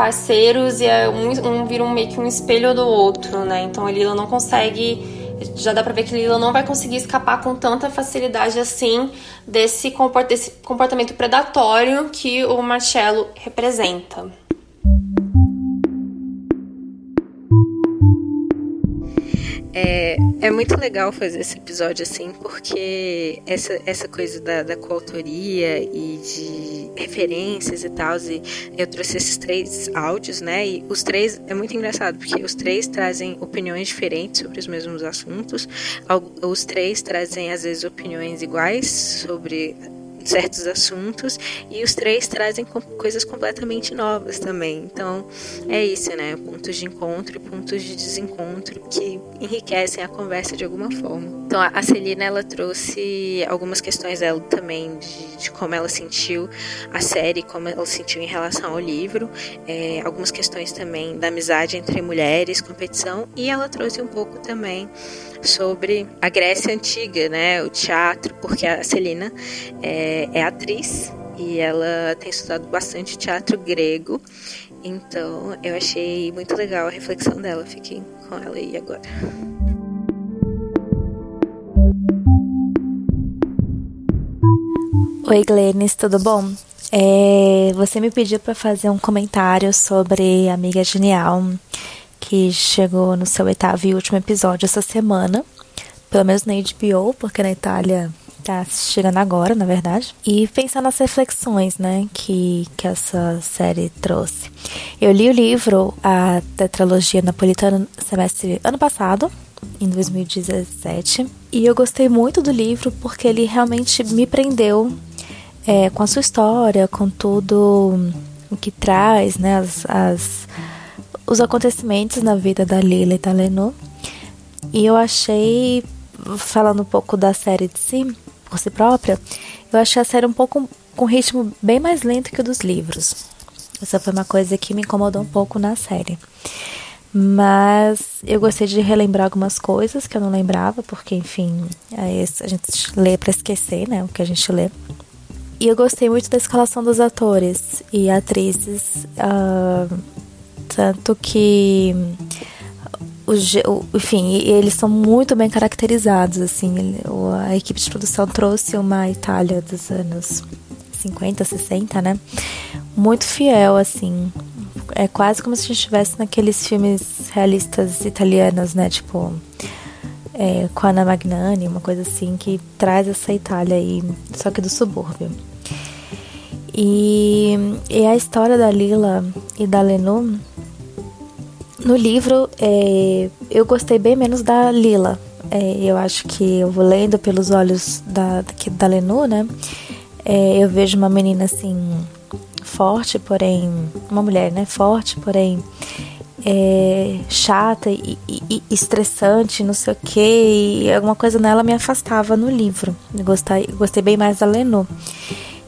parceiros 0.00 0.80
e 0.80 0.86
é 0.86 1.10
um, 1.10 1.28
um 1.28 1.66
vira 1.66 1.84
um, 1.84 1.90
meio 1.90 2.08
que 2.08 2.18
um 2.18 2.26
espelho 2.26 2.74
do 2.74 2.86
outro, 2.86 3.44
né? 3.44 3.64
Então 3.64 3.86
a 3.86 3.92
Lila 3.92 4.14
não 4.14 4.26
consegue 4.26 5.20
já 5.54 5.74
dá 5.74 5.82
pra 5.82 5.92
ver 5.92 6.04
que 6.04 6.14
Lila 6.14 6.38
não 6.38 6.54
vai 6.54 6.64
conseguir 6.66 6.96
escapar 6.96 7.42
com 7.42 7.54
tanta 7.54 7.90
facilidade 7.90 8.58
assim 8.58 9.10
desse, 9.46 9.90
comportamento 9.90 11.12
predatório 11.12 12.08
que 12.08 12.46
o 12.46 12.62
Marcello 12.62 13.28
representa. 13.34 14.39
É, 19.72 20.16
é 20.40 20.50
muito 20.50 20.78
legal 20.78 21.12
fazer 21.12 21.40
esse 21.40 21.56
episódio 21.56 22.02
assim, 22.02 22.32
porque 22.32 23.40
essa, 23.46 23.80
essa 23.86 24.08
coisa 24.08 24.40
da, 24.40 24.62
da 24.62 24.76
coautoria 24.76 25.78
e 25.78 26.18
de 26.18 27.00
referências 27.00 27.84
e 27.84 27.90
tal, 27.90 28.16
e 28.18 28.42
eu 28.76 28.86
trouxe 28.86 29.16
esses 29.16 29.36
três 29.36 29.88
áudios, 29.94 30.40
né? 30.40 30.66
E 30.66 30.84
os 30.88 31.02
três 31.02 31.40
é 31.46 31.54
muito 31.54 31.76
engraçado, 31.76 32.18
porque 32.18 32.42
os 32.42 32.54
três 32.54 32.88
trazem 32.88 33.36
opiniões 33.40 33.88
diferentes 33.88 34.40
sobre 34.40 34.58
os 34.58 34.66
mesmos 34.66 35.04
assuntos, 35.04 35.68
os 36.42 36.64
três 36.64 37.00
trazem 37.00 37.52
às 37.52 37.62
vezes 37.62 37.84
opiniões 37.84 38.42
iguais 38.42 38.88
sobre 38.88 39.76
certos 40.24 40.66
assuntos 40.66 41.38
e 41.70 41.82
os 41.82 41.94
três 41.94 42.26
trazem 42.26 42.64
coisas 42.64 43.24
completamente 43.24 43.94
novas 43.94 44.38
também. 44.38 44.88
Então 44.92 45.26
é 45.68 45.84
isso, 45.84 46.14
né? 46.16 46.36
Pontos 46.36 46.76
de 46.76 46.86
encontro 46.86 47.36
e 47.36 47.38
pontos 47.38 47.82
de 47.82 47.94
desencontro 47.96 48.80
que 48.90 49.20
enriquecem 49.40 50.02
a 50.02 50.08
conversa 50.08 50.56
de 50.56 50.64
alguma 50.64 50.90
forma. 50.90 51.44
Então 51.46 51.60
a 51.60 51.82
Celina 51.82 52.24
ela 52.24 52.42
trouxe 52.44 53.44
algumas 53.48 53.80
questões 53.80 54.20
dela 54.20 54.40
também 54.40 54.98
de, 54.98 55.36
de 55.36 55.50
como 55.50 55.74
ela 55.74 55.88
sentiu 55.88 56.48
a 56.92 57.00
série, 57.00 57.42
como 57.42 57.68
ela 57.68 57.84
sentiu 57.86 58.22
em 58.22 58.26
relação 58.26 58.72
ao 58.72 58.78
livro, 58.78 59.30
é, 59.66 60.00
algumas 60.04 60.30
questões 60.30 60.72
também 60.72 61.18
da 61.18 61.28
amizade 61.28 61.76
entre 61.76 62.00
mulheres, 62.02 62.60
competição 62.60 63.28
e 63.36 63.48
ela 63.50 63.68
trouxe 63.68 64.00
um 64.00 64.06
pouco 64.06 64.38
também 64.38 64.88
sobre 65.42 66.06
a 66.20 66.28
Grécia 66.28 66.74
Antiga, 66.74 67.28
né, 67.28 67.62
o 67.62 67.70
teatro, 67.70 68.34
porque 68.34 68.66
a 68.66 68.82
Celina 68.84 69.32
é, 69.82 70.28
é 70.32 70.42
atriz 70.42 71.12
e 71.38 71.58
ela 71.58 72.14
tem 72.18 72.30
estudado 72.30 72.68
bastante 72.68 73.16
teatro 73.16 73.58
grego, 73.58 74.20
então 74.84 75.58
eu 75.62 75.76
achei 75.76 76.32
muito 76.32 76.54
legal 76.54 76.86
a 76.86 76.90
reflexão 76.90 77.40
dela. 77.40 77.64
Fiquem 77.64 78.04
com 78.28 78.36
ela 78.36 78.56
aí 78.56 78.76
agora. 78.76 79.00
Oi, 85.26 85.44
Glennis, 85.44 85.94
tudo 85.94 86.18
bom? 86.18 86.50
É, 86.90 87.72
você 87.74 88.00
me 88.00 88.10
pediu 88.10 88.40
para 88.40 88.54
fazer 88.54 88.90
um 88.90 88.98
comentário 88.98 89.72
sobre 89.72 90.48
Amiga 90.48 90.82
Genial 90.82 91.44
que 92.30 92.52
chegou 92.52 93.16
no 93.16 93.26
seu 93.26 93.44
oitavo 93.46 93.88
e 93.88 93.92
último 93.92 94.16
episódio 94.16 94.64
essa 94.64 94.80
semana, 94.80 95.44
pelo 96.08 96.24
menos 96.24 96.44
na 96.44 96.52
HBO, 96.54 97.12
porque 97.12 97.42
na 97.42 97.50
Itália 97.50 98.08
tá 98.44 98.64
chegando 98.70 99.16
agora, 99.16 99.52
na 99.52 99.64
verdade. 99.64 100.14
E 100.24 100.46
pensar 100.46 100.80
nas 100.80 100.96
reflexões, 100.98 101.76
né, 101.76 102.06
que, 102.14 102.68
que 102.76 102.86
essa 102.86 103.40
série 103.42 103.90
trouxe. 104.00 104.48
Eu 105.00 105.10
li 105.10 105.28
o 105.28 105.32
livro, 105.32 105.92
a 106.04 106.40
Tetralogia 106.56 107.20
Napolitana, 107.20 107.84
semestre 107.98 108.60
ano 108.62 108.78
passado, 108.78 109.28
em 109.80 109.88
2017, 109.88 111.26
e 111.50 111.66
eu 111.66 111.74
gostei 111.74 112.08
muito 112.08 112.40
do 112.40 112.52
livro 112.52 112.92
porque 112.92 113.26
ele 113.26 113.44
realmente 113.44 114.04
me 114.04 114.24
prendeu 114.24 114.96
é, 115.66 115.90
com 115.90 116.04
a 116.04 116.06
sua 116.06 116.20
história, 116.20 116.86
com 116.86 117.10
tudo 117.10 118.12
o 118.48 118.56
que 118.56 118.70
traz, 118.70 119.36
né, 119.36 119.58
as, 119.58 119.84
as 119.88 120.48
os 121.30 121.40
acontecimentos 121.40 122.24
na 122.24 122.34
vida 122.34 122.66
da 122.66 122.80
Lila 122.80 123.14
e 123.14 123.18
da 123.18 123.30
Lenu. 123.30 123.72
E 124.72 124.84
eu 124.84 124.96
achei, 124.96 125.84
falando 126.36 126.82
um 126.82 126.84
pouco 126.84 127.16
da 127.16 127.32
série 127.32 127.68
de 127.68 127.78
si, 127.78 128.16
por 128.44 128.58
si 128.58 128.68
própria, 128.68 129.18
eu 129.72 129.78
achei 129.78 130.02
a 130.02 130.04
série 130.04 130.26
um 130.26 130.32
pouco 130.32 130.68
com 130.96 131.04
ritmo 131.04 131.52
bem 131.62 131.78
mais 131.78 132.02
lento 132.02 132.32
que 132.32 132.40
o 132.40 132.44
dos 132.44 132.58
livros. 132.60 133.26
Essa 133.80 134.00
foi 134.00 134.12
uma 134.12 134.24
coisa 134.24 134.58
que 134.58 134.74
me 134.74 134.82
incomodou 134.82 135.22
um 135.22 135.26
pouco 135.26 135.56
na 135.60 135.76
série. 135.76 136.18
Mas 137.14 138.00
eu 138.26 138.40
gostei 138.40 138.66
de 138.66 138.80
relembrar 138.80 139.26
algumas 139.26 139.56
coisas 139.56 140.08
que 140.08 140.16
eu 140.16 140.20
não 140.20 140.30
lembrava, 140.30 140.82
porque, 140.82 141.14
enfim, 141.14 141.64
a 141.96 142.46
gente 142.48 142.92
lê 142.96 143.16
para 143.16 143.30
esquecer, 143.30 143.88
né? 143.88 144.02
O 144.02 144.08
que 144.08 144.20
a 144.20 144.24
gente 144.24 144.50
lê. 144.50 144.68
e 145.60 145.68
eu 145.68 145.76
gostei 145.76 146.10
muito 146.10 146.28
da 146.28 146.36
escalação 146.36 146.82
dos 146.82 146.98
atores 146.98 147.84
e 147.92 148.10
atrizes, 148.10 149.06
uh, 149.16 149.98
tanto 150.74 151.16
que 151.16 151.94
enfim, 153.94 154.38
eles 154.38 154.74
são 154.74 154.88
muito 154.88 155.36
bem 155.36 155.48
caracterizados, 155.48 156.40
assim, 156.40 156.96
a 157.46 157.56
equipe 157.56 157.78
de 157.78 157.88
produção 157.88 158.26
trouxe 158.26 158.76
uma 158.76 159.08
Itália 159.08 159.62
dos 159.62 159.90
anos 159.90 160.42
50, 161.00 161.44
60, 161.44 162.02
né? 162.02 162.18
Muito 162.96 163.24
fiel, 163.24 163.76
assim. 163.76 164.32
É 164.94 165.06
quase 165.06 165.42
como 165.42 165.54
se 165.54 165.62
a 165.62 165.66
gente 165.68 165.76
estivesse 165.76 166.18
naqueles 166.18 166.66
filmes 166.66 167.30
realistas 167.30 168.04
italianos, 168.04 168.74
né? 168.74 168.90
Tipo, 168.90 169.32
é, 170.34 170.68
com 170.74 170.86
Ana 170.86 171.04
Magnani, 171.04 171.68
uma 171.68 171.80
coisa 171.80 172.02
assim, 172.02 172.36
que 172.36 172.60
traz 172.76 173.06
essa 173.06 173.32
Itália 173.32 173.76
aí, 173.76 174.02
só 174.34 174.50
que 174.50 174.60
do 174.60 174.68
subúrbio. 174.68 175.30
E, 176.82 177.58
e 177.90 178.06
a 178.06 178.16
história 178.16 178.56
da 178.56 178.70
Lila 178.70 179.22
e 179.58 179.66
da 179.66 179.82
Lenu 179.82 180.40
no 181.84 181.94
livro, 181.94 182.48
é, 182.58 183.28
eu 183.50 183.66
gostei 183.66 183.98
bem 183.98 184.16
menos 184.16 184.40
da 184.40 184.70
Lila. 184.70 185.20
É, 185.50 185.76
eu 185.82 185.98
acho 185.98 186.26
que 186.26 186.60
eu 186.60 186.70
vou 186.70 186.82
lendo 186.82 187.18
pelos 187.18 187.50
olhos 187.50 188.02
da, 188.06 188.42
da 188.70 188.86
Lenu, 188.86 189.26
né? 189.26 189.46
É, 190.24 190.56
eu 190.56 190.70
vejo 190.70 190.96
uma 190.96 191.10
menina 191.10 191.44
assim, 191.44 191.76
forte, 192.62 193.18
porém. 193.18 193.70
Uma 194.10 194.22
mulher, 194.22 194.50
né? 194.50 194.64
Forte, 194.64 195.20
porém. 195.20 195.62
É, 196.46 197.18
chata 197.28 197.90
e, 197.90 198.16
e, 198.26 198.42
e, 198.48 198.62
estressante, 198.70 199.62
não 199.62 199.74
sei 199.74 199.92
o 199.92 199.96
que, 200.02 200.84
e 200.84 200.92
alguma 200.92 201.14
coisa 201.14 201.38
nela 201.38 201.62
me 201.62 201.74
afastava 201.74 202.38
no 202.38 202.50
livro. 202.50 202.96
Eu 203.14 203.22
gostei, 203.22 203.66
gostei 203.66 204.02
bem 204.02 204.16
mais 204.16 204.38
da 204.38 204.46
Lenu. 204.46 204.88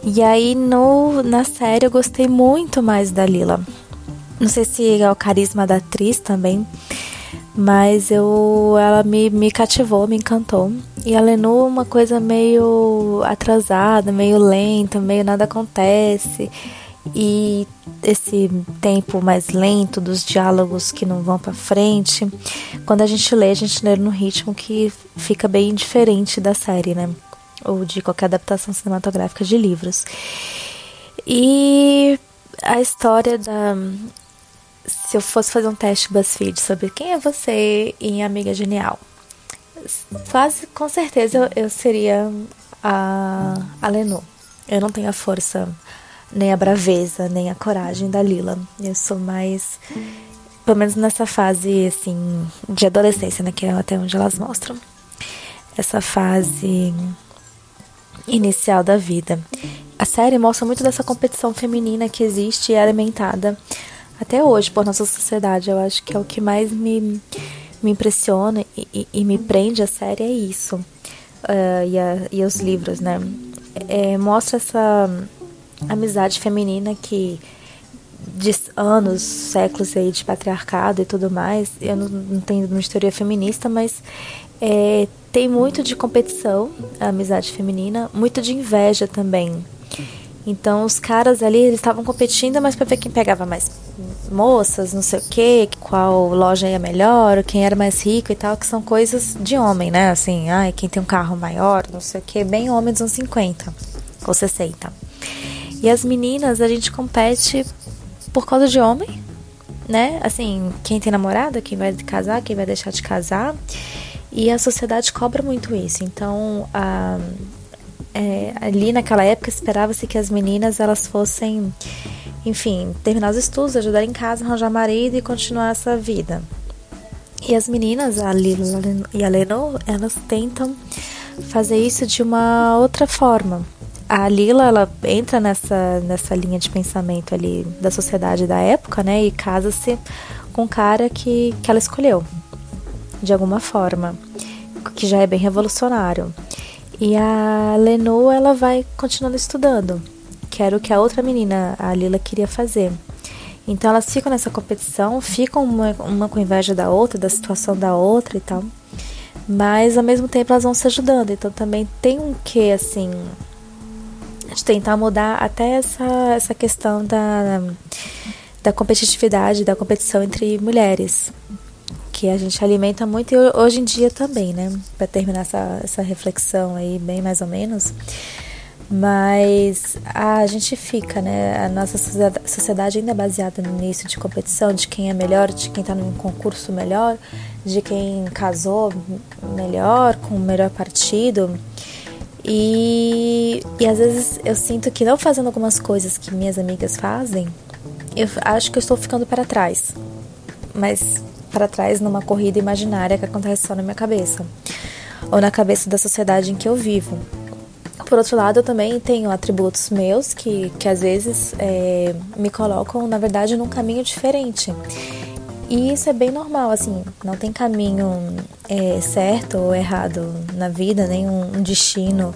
E 0.04 0.20
aí 0.20 0.54
no, 0.54 1.22
na 1.22 1.44
série 1.44 1.86
eu 1.86 1.90
gostei 1.90 2.26
muito 2.26 2.82
mais 2.82 3.10
da 3.10 3.24
Lila. 3.24 3.60
Não 4.40 4.48
sei 4.48 4.64
se 4.64 5.00
é 5.00 5.10
o 5.10 5.14
carisma 5.14 5.64
da 5.64 5.76
atriz 5.76 6.18
também, 6.18 6.66
mas 7.54 8.10
eu 8.10 8.76
ela 8.80 9.04
me, 9.04 9.30
me 9.30 9.50
cativou, 9.50 10.08
me 10.08 10.16
encantou. 10.16 10.72
E 11.06 11.14
a 11.14 11.20
Lenu 11.20 11.66
uma 11.66 11.84
coisa 11.84 12.18
meio 12.18 13.22
atrasada, 13.24 14.10
meio 14.10 14.38
lenta, 14.38 14.98
meio 14.98 15.24
nada 15.24 15.44
acontece. 15.44 16.50
E 17.14 17.66
esse 18.02 18.50
tempo 18.80 19.22
mais 19.22 19.50
lento 19.50 20.00
dos 20.00 20.24
diálogos 20.24 20.90
que 20.90 21.06
não 21.06 21.22
vão 21.22 21.38
para 21.38 21.52
frente, 21.52 22.28
quando 22.86 23.02
a 23.02 23.06
gente 23.06 23.34
lê, 23.34 23.50
a 23.50 23.54
gente 23.54 23.84
lê 23.84 23.96
no 23.96 24.10
ritmo 24.10 24.54
que 24.54 24.92
fica 25.16 25.46
bem 25.46 25.74
diferente 25.74 26.40
da 26.40 26.54
série, 26.54 26.94
né? 26.94 27.08
Ou 27.64 27.85
de 27.85 28.03
qualquer 28.03 28.27
adaptação 28.27 28.72
cinematográfica 28.72 29.44
de 29.44 29.57
livros. 29.57 30.05
E 31.27 32.18
a 32.62 32.81
história 32.81 33.38
da 33.38 33.75
se 34.85 35.16
eu 35.16 35.20
fosse 35.20 35.53
fazer 35.53 35.68
um 35.68 35.75
teste 35.75 36.12
BuzzFeed 36.12 36.61
sobre 36.61 36.90
quem 36.90 37.12
é 37.12 37.18
você 37.18 37.94
em 38.01 38.25
Amiga 38.25 38.53
Genial, 38.53 38.98
quase 40.31 40.66
com 40.68 40.88
certeza 40.88 41.38
eu, 41.38 41.64
eu 41.64 41.70
seria 41.70 42.31
a, 42.83 43.55
a 43.81 43.88
Lenu. 43.88 44.22
Eu 44.66 44.81
não 44.81 44.90
tenho 44.90 45.09
a 45.09 45.12
força, 45.12 45.68
nem 46.31 46.53
a 46.53 46.57
braveza, 46.57 47.29
nem 47.29 47.51
a 47.51 47.55
coragem 47.55 48.11
da 48.11 48.22
Lila. 48.22 48.59
Eu 48.81 48.94
sou 48.94 49.18
mais, 49.18 49.79
pelo 50.64 50.79
menos 50.79 50.94
nessa 50.94 51.27
fase 51.27 51.87
assim 51.87 52.46
de 52.68 52.87
adolescência, 52.87 53.44
né, 53.44 53.53
que 53.53 53.66
é 53.66 53.72
até 53.72 53.98
onde 53.98 54.16
elas 54.16 54.38
mostram. 54.38 54.77
Essa 55.77 56.01
fase 56.01 56.92
inicial 58.26 58.82
da 58.82 58.96
vida. 58.96 59.38
A 59.98 60.04
série 60.04 60.38
mostra 60.38 60.66
muito 60.66 60.82
dessa 60.82 61.04
competição 61.04 61.54
feminina 61.54 62.08
que 62.08 62.24
existe 62.24 62.72
e 62.72 62.74
é 62.74 62.82
alimentada 62.82 63.56
até 64.20 64.42
hoje 64.42 64.70
por 64.70 64.85
nossa 64.85 65.04
sociedade. 65.04 65.70
Eu 65.70 65.78
acho 65.78 66.02
que 66.02 66.16
é 66.16 66.18
o 66.18 66.24
que 66.24 66.40
mais 66.40 66.72
me, 66.72 67.20
me 67.82 67.90
impressiona 67.90 68.64
e, 68.76 68.88
e, 68.92 69.08
e 69.12 69.24
me 69.24 69.38
prende 69.38 69.82
a 69.82 69.87
série 69.87 70.24
é 70.24 70.30
isso. 70.30 70.76
Uh, 70.76 71.87
e, 71.88 71.98
a, 71.98 72.28
e 72.30 72.44
os 72.44 72.56
livros, 72.56 73.00
né? 73.00 73.20
É, 73.88 74.16
mostra 74.18 74.58
essa 74.58 75.11
amizade 75.88 76.38
feminina 76.38 76.94
que 76.94 77.40
de 78.37 78.54
anos, 78.76 79.22
séculos 79.22 79.96
aí 79.96 80.12
de 80.12 80.24
patriarcado 80.24 81.02
e 81.02 81.04
tudo 81.04 81.30
mais. 81.30 81.70
Eu 81.80 81.96
não, 81.96 82.08
não 82.08 82.40
tenho 82.40 82.66
uma 82.66 82.80
história 82.80 83.11
feminista, 83.11 83.68
mas 83.68 84.02
é, 84.61 85.08
tem 85.32 85.48
muito 85.48 85.82
de 85.82 85.96
competição, 85.96 86.70
a 87.00 87.08
amizade 87.08 87.50
feminina, 87.50 88.10
muito 88.12 88.42
de 88.42 88.52
inveja 88.52 89.08
também. 89.08 89.64
Então 90.46 90.84
os 90.84 90.98
caras 91.00 91.42
ali 91.42 91.58
eles 91.58 91.76
estavam 91.76 92.04
competindo, 92.04 92.60
mas 92.60 92.76
para 92.76 92.84
ver 92.84 92.98
quem 92.98 93.10
pegava 93.10 93.46
mais 93.46 93.70
moças, 94.30 94.92
não 94.92 95.02
sei 95.02 95.20
o 95.20 95.22
que, 95.22 95.68
qual 95.80 96.28
loja 96.28 96.68
ia 96.68 96.78
melhor, 96.78 97.42
quem 97.44 97.64
era 97.64 97.76
mais 97.76 98.04
rico 98.04 98.32
e 98.32 98.34
tal, 98.34 98.56
que 98.56 98.66
são 98.66 98.82
coisas 98.82 99.36
de 99.40 99.56
homem, 99.56 99.90
né? 99.90 100.10
Assim, 100.10 100.50
ai, 100.50 100.72
quem 100.72 100.88
tem 100.88 101.02
um 101.02 101.06
carro 101.06 101.36
maior, 101.36 101.84
não 101.92 102.00
sei 102.00 102.20
o 102.20 102.24
que, 102.24 102.44
bem 102.44 102.70
homem 102.70 102.92
dos 102.92 103.02
anos 103.02 103.12
50 103.12 103.72
ou 104.26 104.34
60. 104.34 104.92
E 105.82 105.88
as 105.88 106.04
meninas, 106.04 106.60
a 106.60 106.68
gente 106.68 106.92
compete 106.92 107.64
por 108.32 108.46
causa 108.46 108.68
de 108.68 108.78
homem, 108.78 109.22
né? 109.88 110.20
Assim, 110.22 110.72
quem 110.82 111.00
tem 111.00 111.10
namorada, 111.10 111.60
quem 111.60 111.78
vai 111.78 111.92
casar, 111.92 112.42
quem 112.42 112.56
vai 112.56 112.66
deixar 112.66 112.90
de 112.90 113.02
casar. 113.02 113.54
E 114.32 114.50
a 114.50 114.58
sociedade 114.58 115.12
cobra 115.12 115.42
muito 115.42 115.74
isso. 115.74 116.02
Então, 116.02 116.68
a 116.72 117.18
é, 118.14 118.52
ali 118.60 118.92
naquela 118.92 119.24
época 119.24 119.48
esperava-se 119.48 120.06
que 120.06 120.18
as 120.18 120.30
meninas 120.30 120.80
elas 120.80 121.06
fossem, 121.06 121.72
enfim, 122.44 122.94
terminar 123.02 123.30
os 123.30 123.36
estudos, 123.36 123.76
ajudar 123.76 124.04
em 124.04 124.12
casa, 124.12 124.44
arranjar 124.44 124.70
marido 124.70 125.16
e 125.16 125.22
continuar 125.22 125.70
essa 125.70 125.96
vida. 125.96 126.42
E 127.48 127.56
as 127.56 127.68
meninas, 127.68 128.18
a 128.18 128.32
Lila 128.32 128.80
e 129.12 129.24
a 129.24 129.28
Lenor, 129.28 129.80
elas 129.86 130.14
tentam 130.28 130.76
fazer 131.48 131.78
isso 131.78 132.06
de 132.06 132.22
uma 132.22 132.78
outra 132.78 133.06
forma. 133.06 133.64
A 134.08 134.28
Lila, 134.28 134.66
ela 134.66 134.92
entra 135.04 135.40
nessa, 135.40 136.00
nessa 136.00 136.34
linha 136.34 136.58
de 136.58 136.68
pensamento 136.68 137.34
ali 137.34 137.66
da 137.80 137.90
sociedade 137.90 138.46
da 138.46 138.58
época, 138.58 139.02
né? 139.02 139.24
E 139.24 139.30
casa-se 139.30 139.98
com 140.52 140.64
um 140.64 140.68
cara 140.68 141.08
que, 141.08 141.54
que 141.62 141.70
ela 141.70 141.78
escolheu, 141.78 142.22
de 143.22 143.32
alguma 143.32 143.61
forma, 143.61 144.14
que 144.96 145.06
já 145.06 145.18
é 145.18 145.26
bem 145.26 145.38
revolucionário. 145.38 146.35
E 147.00 147.16
a 147.16 147.76
Lenu, 147.78 148.30
ela 148.30 148.52
vai 148.52 148.85
continuando 148.96 149.37
estudando, 149.37 150.02
que 150.50 150.62
era 150.62 150.76
o 150.76 150.80
que 150.80 150.92
a 150.92 151.00
outra 151.00 151.22
menina, 151.22 151.74
a 151.78 151.94
Lila, 151.94 152.18
queria 152.18 152.46
fazer. 152.46 152.92
Então 153.66 153.90
elas 153.90 154.12
ficam 154.12 154.30
nessa 154.30 154.50
competição, 154.50 155.20
ficam 155.20 155.64
uma, 155.64 155.92
uma 156.00 156.28
com 156.28 156.38
inveja 156.38 156.74
da 156.74 156.90
outra, 156.90 157.18
da 157.18 157.28
situação 157.28 157.76
da 157.76 157.94
outra 157.94 158.37
e 158.37 158.40
tal. 158.40 158.64
Mas 159.48 159.96
ao 159.96 160.02
mesmo 160.02 160.28
tempo 160.28 160.52
elas 160.52 160.64
vão 160.64 160.74
se 160.74 160.87
ajudando. 160.87 161.30
Então 161.30 161.50
também 161.50 161.88
tem 162.00 162.18
um 162.18 162.35
que 162.44 162.72
assim 162.72 163.11
de 164.52 164.64
tentar 164.64 164.96
mudar 164.96 165.37
até 165.37 165.70
essa, 165.74 166.04
essa 166.35 166.54
questão 166.54 167.04
da, 167.04 167.62
da 168.62 168.72
competitividade, 168.72 169.64
da 169.64 169.74
competição 169.74 170.22
entre 170.22 170.58
mulheres 170.58 171.32
que 172.12 172.29
a 172.29 172.37
gente 172.37 172.62
alimenta 172.62 173.07
muito 173.07 173.35
e 173.35 173.37
hoje 173.57 173.81
em 173.81 173.85
dia 173.85 174.11
também, 174.11 174.53
né? 174.53 174.70
Para 174.98 175.07
terminar 175.07 175.40
essa, 175.40 175.81
essa 175.83 176.03
reflexão 176.03 176.77
aí, 176.77 176.98
bem 176.98 177.22
mais 177.22 177.40
ou 177.40 177.46
menos. 177.46 177.92
Mas 178.90 179.96
a 180.05 180.46
gente 180.46 180.77
fica, 180.77 181.22
né? 181.22 181.64
A 181.64 181.68
nossa 181.70 181.96
sociedade 182.46 182.98
ainda 182.98 183.12
é 183.12 183.14
baseada 183.14 183.62
nisso 183.62 184.07
de 184.07 184.18
competição, 184.18 184.75
de 184.75 184.87
quem 184.87 185.09
é 185.09 185.14
melhor, 185.14 185.51
de 185.51 185.70
quem 185.70 185.81
está 185.81 185.94
num 185.94 186.12
concurso 186.12 186.70
melhor, 186.70 187.16
de 187.64 187.81
quem 187.81 188.27
casou 188.27 188.92
melhor, 189.57 190.16
com 190.16 190.37
o 190.37 190.38
melhor 190.38 190.68
partido. 190.68 191.59
E, 192.44 193.62
e 193.81 193.87
às 193.87 193.96
vezes 193.96 194.40
eu 194.44 194.55
sinto 194.55 194.90
que 194.90 195.05
não 195.05 195.16
fazendo 195.16 195.46
algumas 195.46 195.79
coisas 195.79 196.18
que 196.18 196.35
minhas 196.35 196.59
amigas 196.59 196.96
fazem, 196.96 197.48
eu 198.14 198.29
acho 198.42 198.70
que 198.70 198.77
eu 198.77 198.81
estou 198.81 198.96
ficando 198.96 199.25
para 199.25 199.44
trás. 199.44 199.94
Mas 200.75 201.22
para 201.52 201.68
trás 201.68 202.00
numa 202.00 202.22
corrida 202.22 202.58
imaginária 202.58 203.18
que 203.18 203.24
acontece 203.24 203.66
só 203.66 203.74
na 203.74 203.82
minha 203.82 203.94
cabeça 203.94 204.44
ou 205.30 205.40
na 205.40 205.50
cabeça 205.50 205.88
da 205.88 205.98
sociedade 205.98 206.50
em 206.50 206.54
que 206.54 206.68
eu 206.68 206.74
vivo. 206.74 207.18
Por 208.06 208.18
outro 208.18 208.36
lado, 208.36 208.58
eu 208.58 208.62
também 208.62 208.98
tenho 208.98 209.30
atributos 209.30 209.88
meus 209.90 210.34
que, 210.34 210.70
que 210.78 210.88
às 210.88 211.00
vezes 211.00 211.54
é, 211.58 212.14
me 212.36 212.50
colocam, 212.50 213.06
na 213.06 213.18
verdade, 213.18 213.56
num 213.56 213.68
caminho 213.68 214.02
diferente. 214.02 214.74
E 215.70 215.92
isso 215.92 216.10
é 216.10 216.12
bem 216.12 216.30
normal, 216.30 216.70
assim, 216.70 217.02
não 217.24 217.34
tem 217.34 217.50
caminho 217.50 218.36
é, 218.68 219.00
certo 219.00 219.56
ou 219.56 219.74
errado 219.74 220.30
na 220.52 220.68
vida, 220.68 221.06
nem 221.06 221.26
um, 221.26 221.62
destino 221.62 222.34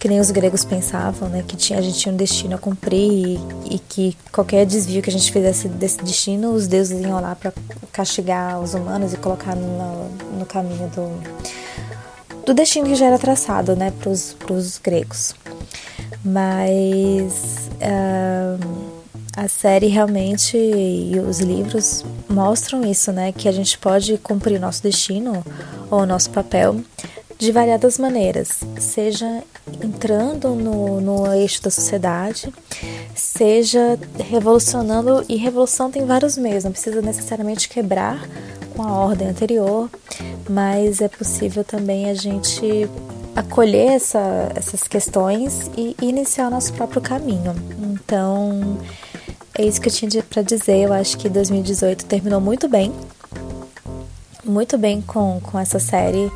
que 0.00 0.08
nem 0.08 0.18
os 0.18 0.30
gregos 0.30 0.64
pensavam, 0.64 1.28
né? 1.28 1.44
Que 1.46 1.54
tinha, 1.54 1.78
a 1.78 1.82
gente 1.82 1.98
tinha 1.98 2.12
um 2.12 2.16
destino 2.16 2.54
a 2.54 2.58
cumprir 2.58 3.38
e, 3.68 3.74
e 3.74 3.78
que 3.78 4.16
qualquer 4.32 4.64
desvio 4.64 5.02
que 5.02 5.10
a 5.10 5.12
gente 5.12 5.30
fizesse 5.30 5.68
desse 5.68 5.98
destino, 6.02 6.52
os 6.52 6.66
deuses 6.66 6.98
iam 7.02 7.20
lá 7.20 7.36
para 7.36 7.52
castigar 7.92 8.58
os 8.58 8.72
humanos 8.72 9.12
e 9.12 9.18
colocar 9.18 9.54
no, 9.54 10.08
no 10.38 10.46
caminho 10.46 10.88
do, 10.88 12.44
do 12.46 12.54
destino 12.54 12.86
que 12.86 12.94
já 12.94 13.06
era 13.06 13.18
traçado, 13.18 13.76
né? 13.76 13.92
Para 14.00 14.10
os 14.54 14.80
gregos. 14.82 15.34
Mas 16.24 17.68
uh, 17.76 18.90
a 19.36 19.48
série 19.48 19.88
realmente 19.88 20.56
e 20.56 21.12
os 21.28 21.40
livros 21.40 22.06
mostram 22.26 22.86
isso, 22.86 23.12
né? 23.12 23.32
Que 23.32 23.50
a 23.50 23.52
gente 23.52 23.76
pode 23.76 24.16
cumprir 24.16 24.56
o 24.56 24.60
nosso 24.60 24.82
destino 24.82 25.44
ou 25.90 26.00
o 26.00 26.06
nosso 26.06 26.30
papel 26.30 26.80
de 27.40 27.50
variadas 27.52 27.96
maneiras, 27.96 28.60
seja 28.78 29.42
entrando 29.82 30.50
no, 30.50 31.00
no 31.00 31.32
eixo 31.32 31.62
da 31.62 31.70
sociedade, 31.70 32.52
seja 33.14 33.98
revolucionando, 34.18 35.24
e 35.26 35.36
revolução 35.36 35.90
tem 35.90 36.04
vários 36.04 36.36
meios, 36.36 36.64
não 36.64 36.70
precisa 36.70 37.00
necessariamente 37.00 37.66
quebrar 37.66 38.28
com 38.76 38.82
a 38.82 38.92
ordem 38.92 39.28
anterior, 39.28 39.88
mas 40.50 41.00
é 41.00 41.08
possível 41.08 41.64
também 41.64 42.10
a 42.10 42.14
gente 42.14 42.86
acolher 43.34 43.92
essa, 43.92 44.52
essas 44.54 44.82
questões 44.82 45.70
e 45.78 45.96
iniciar 46.02 46.48
o 46.48 46.50
nosso 46.50 46.74
próprio 46.74 47.00
caminho. 47.00 47.54
Então, 47.82 48.76
é 49.58 49.64
isso 49.64 49.80
que 49.80 49.88
eu 49.88 49.92
tinha 49.92 50.22
para 50.22 50.42
dizer. 50.42 50.76
Eu 50.76 50.92
acho 50.92 51.16
que 51.16 51.26
2018 51.26 52.04
terminou 52.04 52.40
muito 52.40 52.68
bem, 52.68 52.92
muito 54.44 54.76
bem 54.76 55.00
com, 55.00 55.40
com 55.40 55.58
essa 55.58 55.78
série. 55.78 56.30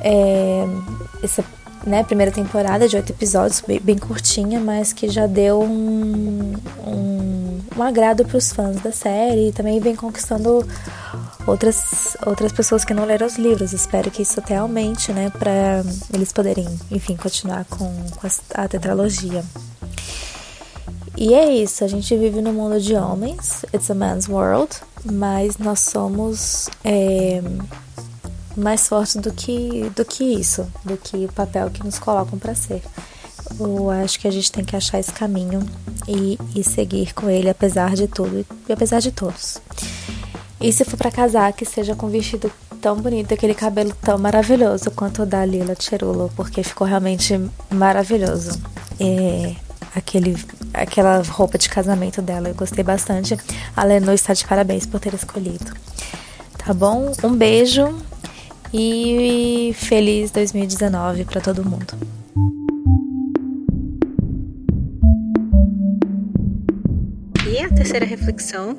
É, 0.00 0.64
essa 1.22 1.44
né, 1.86 2.02
primeira 2.04 2.30
temporada 2.30 2.88
de 2.88 2.96
oito 2.96 3.10
episódios, 3.10 3.62
bem, 3.66 3.80
bem, 3.80 3.98
curtinha, 3.98 4.60
mas 4.60 4.92
que 4.92 5.08
já 5.08 5.26
deu 5.26 5.62
um, 5.62 6.54
um, 6.86 7.60
um 7.76 7.82
agrado 7.82 8.24
para 8.24 8.36
os 8.36 8.52
fãs 8.52 8.80
da 8.80 8.92
série 8.92 9.48
e 9.48 9.52
também 9.52 9.80
vem 9.80 9.96
conquistando 9.96 10.66
outras, 11.46 12.16
outras 12.26 12.52
pessoas 12.52 12.84
que 12.84 12.92
não 12.92 13.04
leram 13.04 13.26
os 13.26 13.36
livros. 13.36 13.72
Espero 13.72 14.10
que 14.10 14.22
isso 14.22 14.38
até 14.38 14.56
aumente, 14.56 15.12
né, 15.12 15.30
para 15.30 15.82
eles 16.12 16.32
poderem, 16.32 16.68
enfim, 16.90 17.16
continuar 17.16 17.64
com, 17.64 17.88
com 18.16 18.26
a, 18.26 18.64
a 18.64 18.68
tetralogia. 18.68 19.44
E 21.16 21.34
é 21.34 21.52
isso, 21.52 21.82
a 21.82 21.88
gente 21.88 22.16
vive 22.16 22.40
no 22.40 22.52
mundo 22.52 22.80
de 22.80 22.94
homens, 22.94 23.64
it's 23.74 23.90
a 23.90 23.94
man's 23.94 24.28
world, 24.28 24.70
mas 25.04 25.58
nós 25.58 25.80
somos 25.80 26.68
é, 26.84 27.42
mais 28.58 28.86
fortes 28.88 29.16
do 29.16 29.32
que, 29.32 29.90
do 29.94 30.04
que 30.04 30.24
isso, 30.24 30.66
do 30.84 30.96
que 30.96 31.24
o 31.24 31.32
papel 31.32 31.70
que 31.70 31.84
nos 31.84 31.98
colocam 31.98 32.38
para 32.38 32.54
ser. 32.54 32.82
Eu 33.58 33.90
acho 33.90 34.18
que 34.20 34.28
a 34.28 34.30
gente 34.30 34.52
tem 34.52 34.64
que 34.64 34.76
achar 34.76 34.98
esse 34.98 35.12
caminho 35.12 35.60
e, 36.06 36.38
e 36.54 36.62
seguir 36.62 37.14
com 37.14 37.28
ele, 37.28 37.48
apesar 37.48 37.94
de 37.94 38.06
tudo 38.06 38.44
e 38.68 38.72
apesar 38.72 39.00
de 39.00 39.10
todos. 39.10 39.58
E 40.60 40.72
se 40.72 40.84
for 40.84 40.96
para 40.96 41.10
casar, 41.10 41.52
que 41.52 41.64
seja 41.64 41.94
com 41.94 42.06
um 42.06 42.10
vestido 42.10 42.50
tão 42.80 42.96
bonito, 42.96 43.32
aquele 43.32 43.54
cabelo 43.54 43.92
tão 44.02 44.18
maravilhoso 44.18 44.90
quanto 44.90 45.22
o 45.22 45.26
da 45.26 45.44
Lila 45.44 45.74
Cherulo, 45.78 46.30
porque 46.36 46.62
ficou 46.62 46.86
realmente 46.86 47.40
maravilhoso. 47.70 48.60
É, 49.00 49.54
aquele, 49.94 50.36
aquela 50.74 51.22
roupa 51.22 51.58
de 51.58 51.68
casamento 51.68 52.20
dela, 52.20 52.48
eu 52.48 52.54
gostei 52.54 52.84
bastante. 52.84 53.36
A 53.76 53.84
Lenu 53.84 54.12
está 54.12 54.32
de 54.32 54.46
parabéns 54.46 54.86
por 54.86 55.00
ter 55.00 55.14
escolhido. 55.14 55.72
Tá 56.56 56.74
bom? 56.74 57.12
Um 57.22 57.34
beijo 57.34 57.94
e 58.72 59.72
feliz 59.74 60.30
2019 60.30 61.24
para 61.24 61.40
todo 61.40 61.64
mundo. 61.64 61.94
A 67.64 67.68
terceira 67.68 68.06
reflexão 68.06 68.78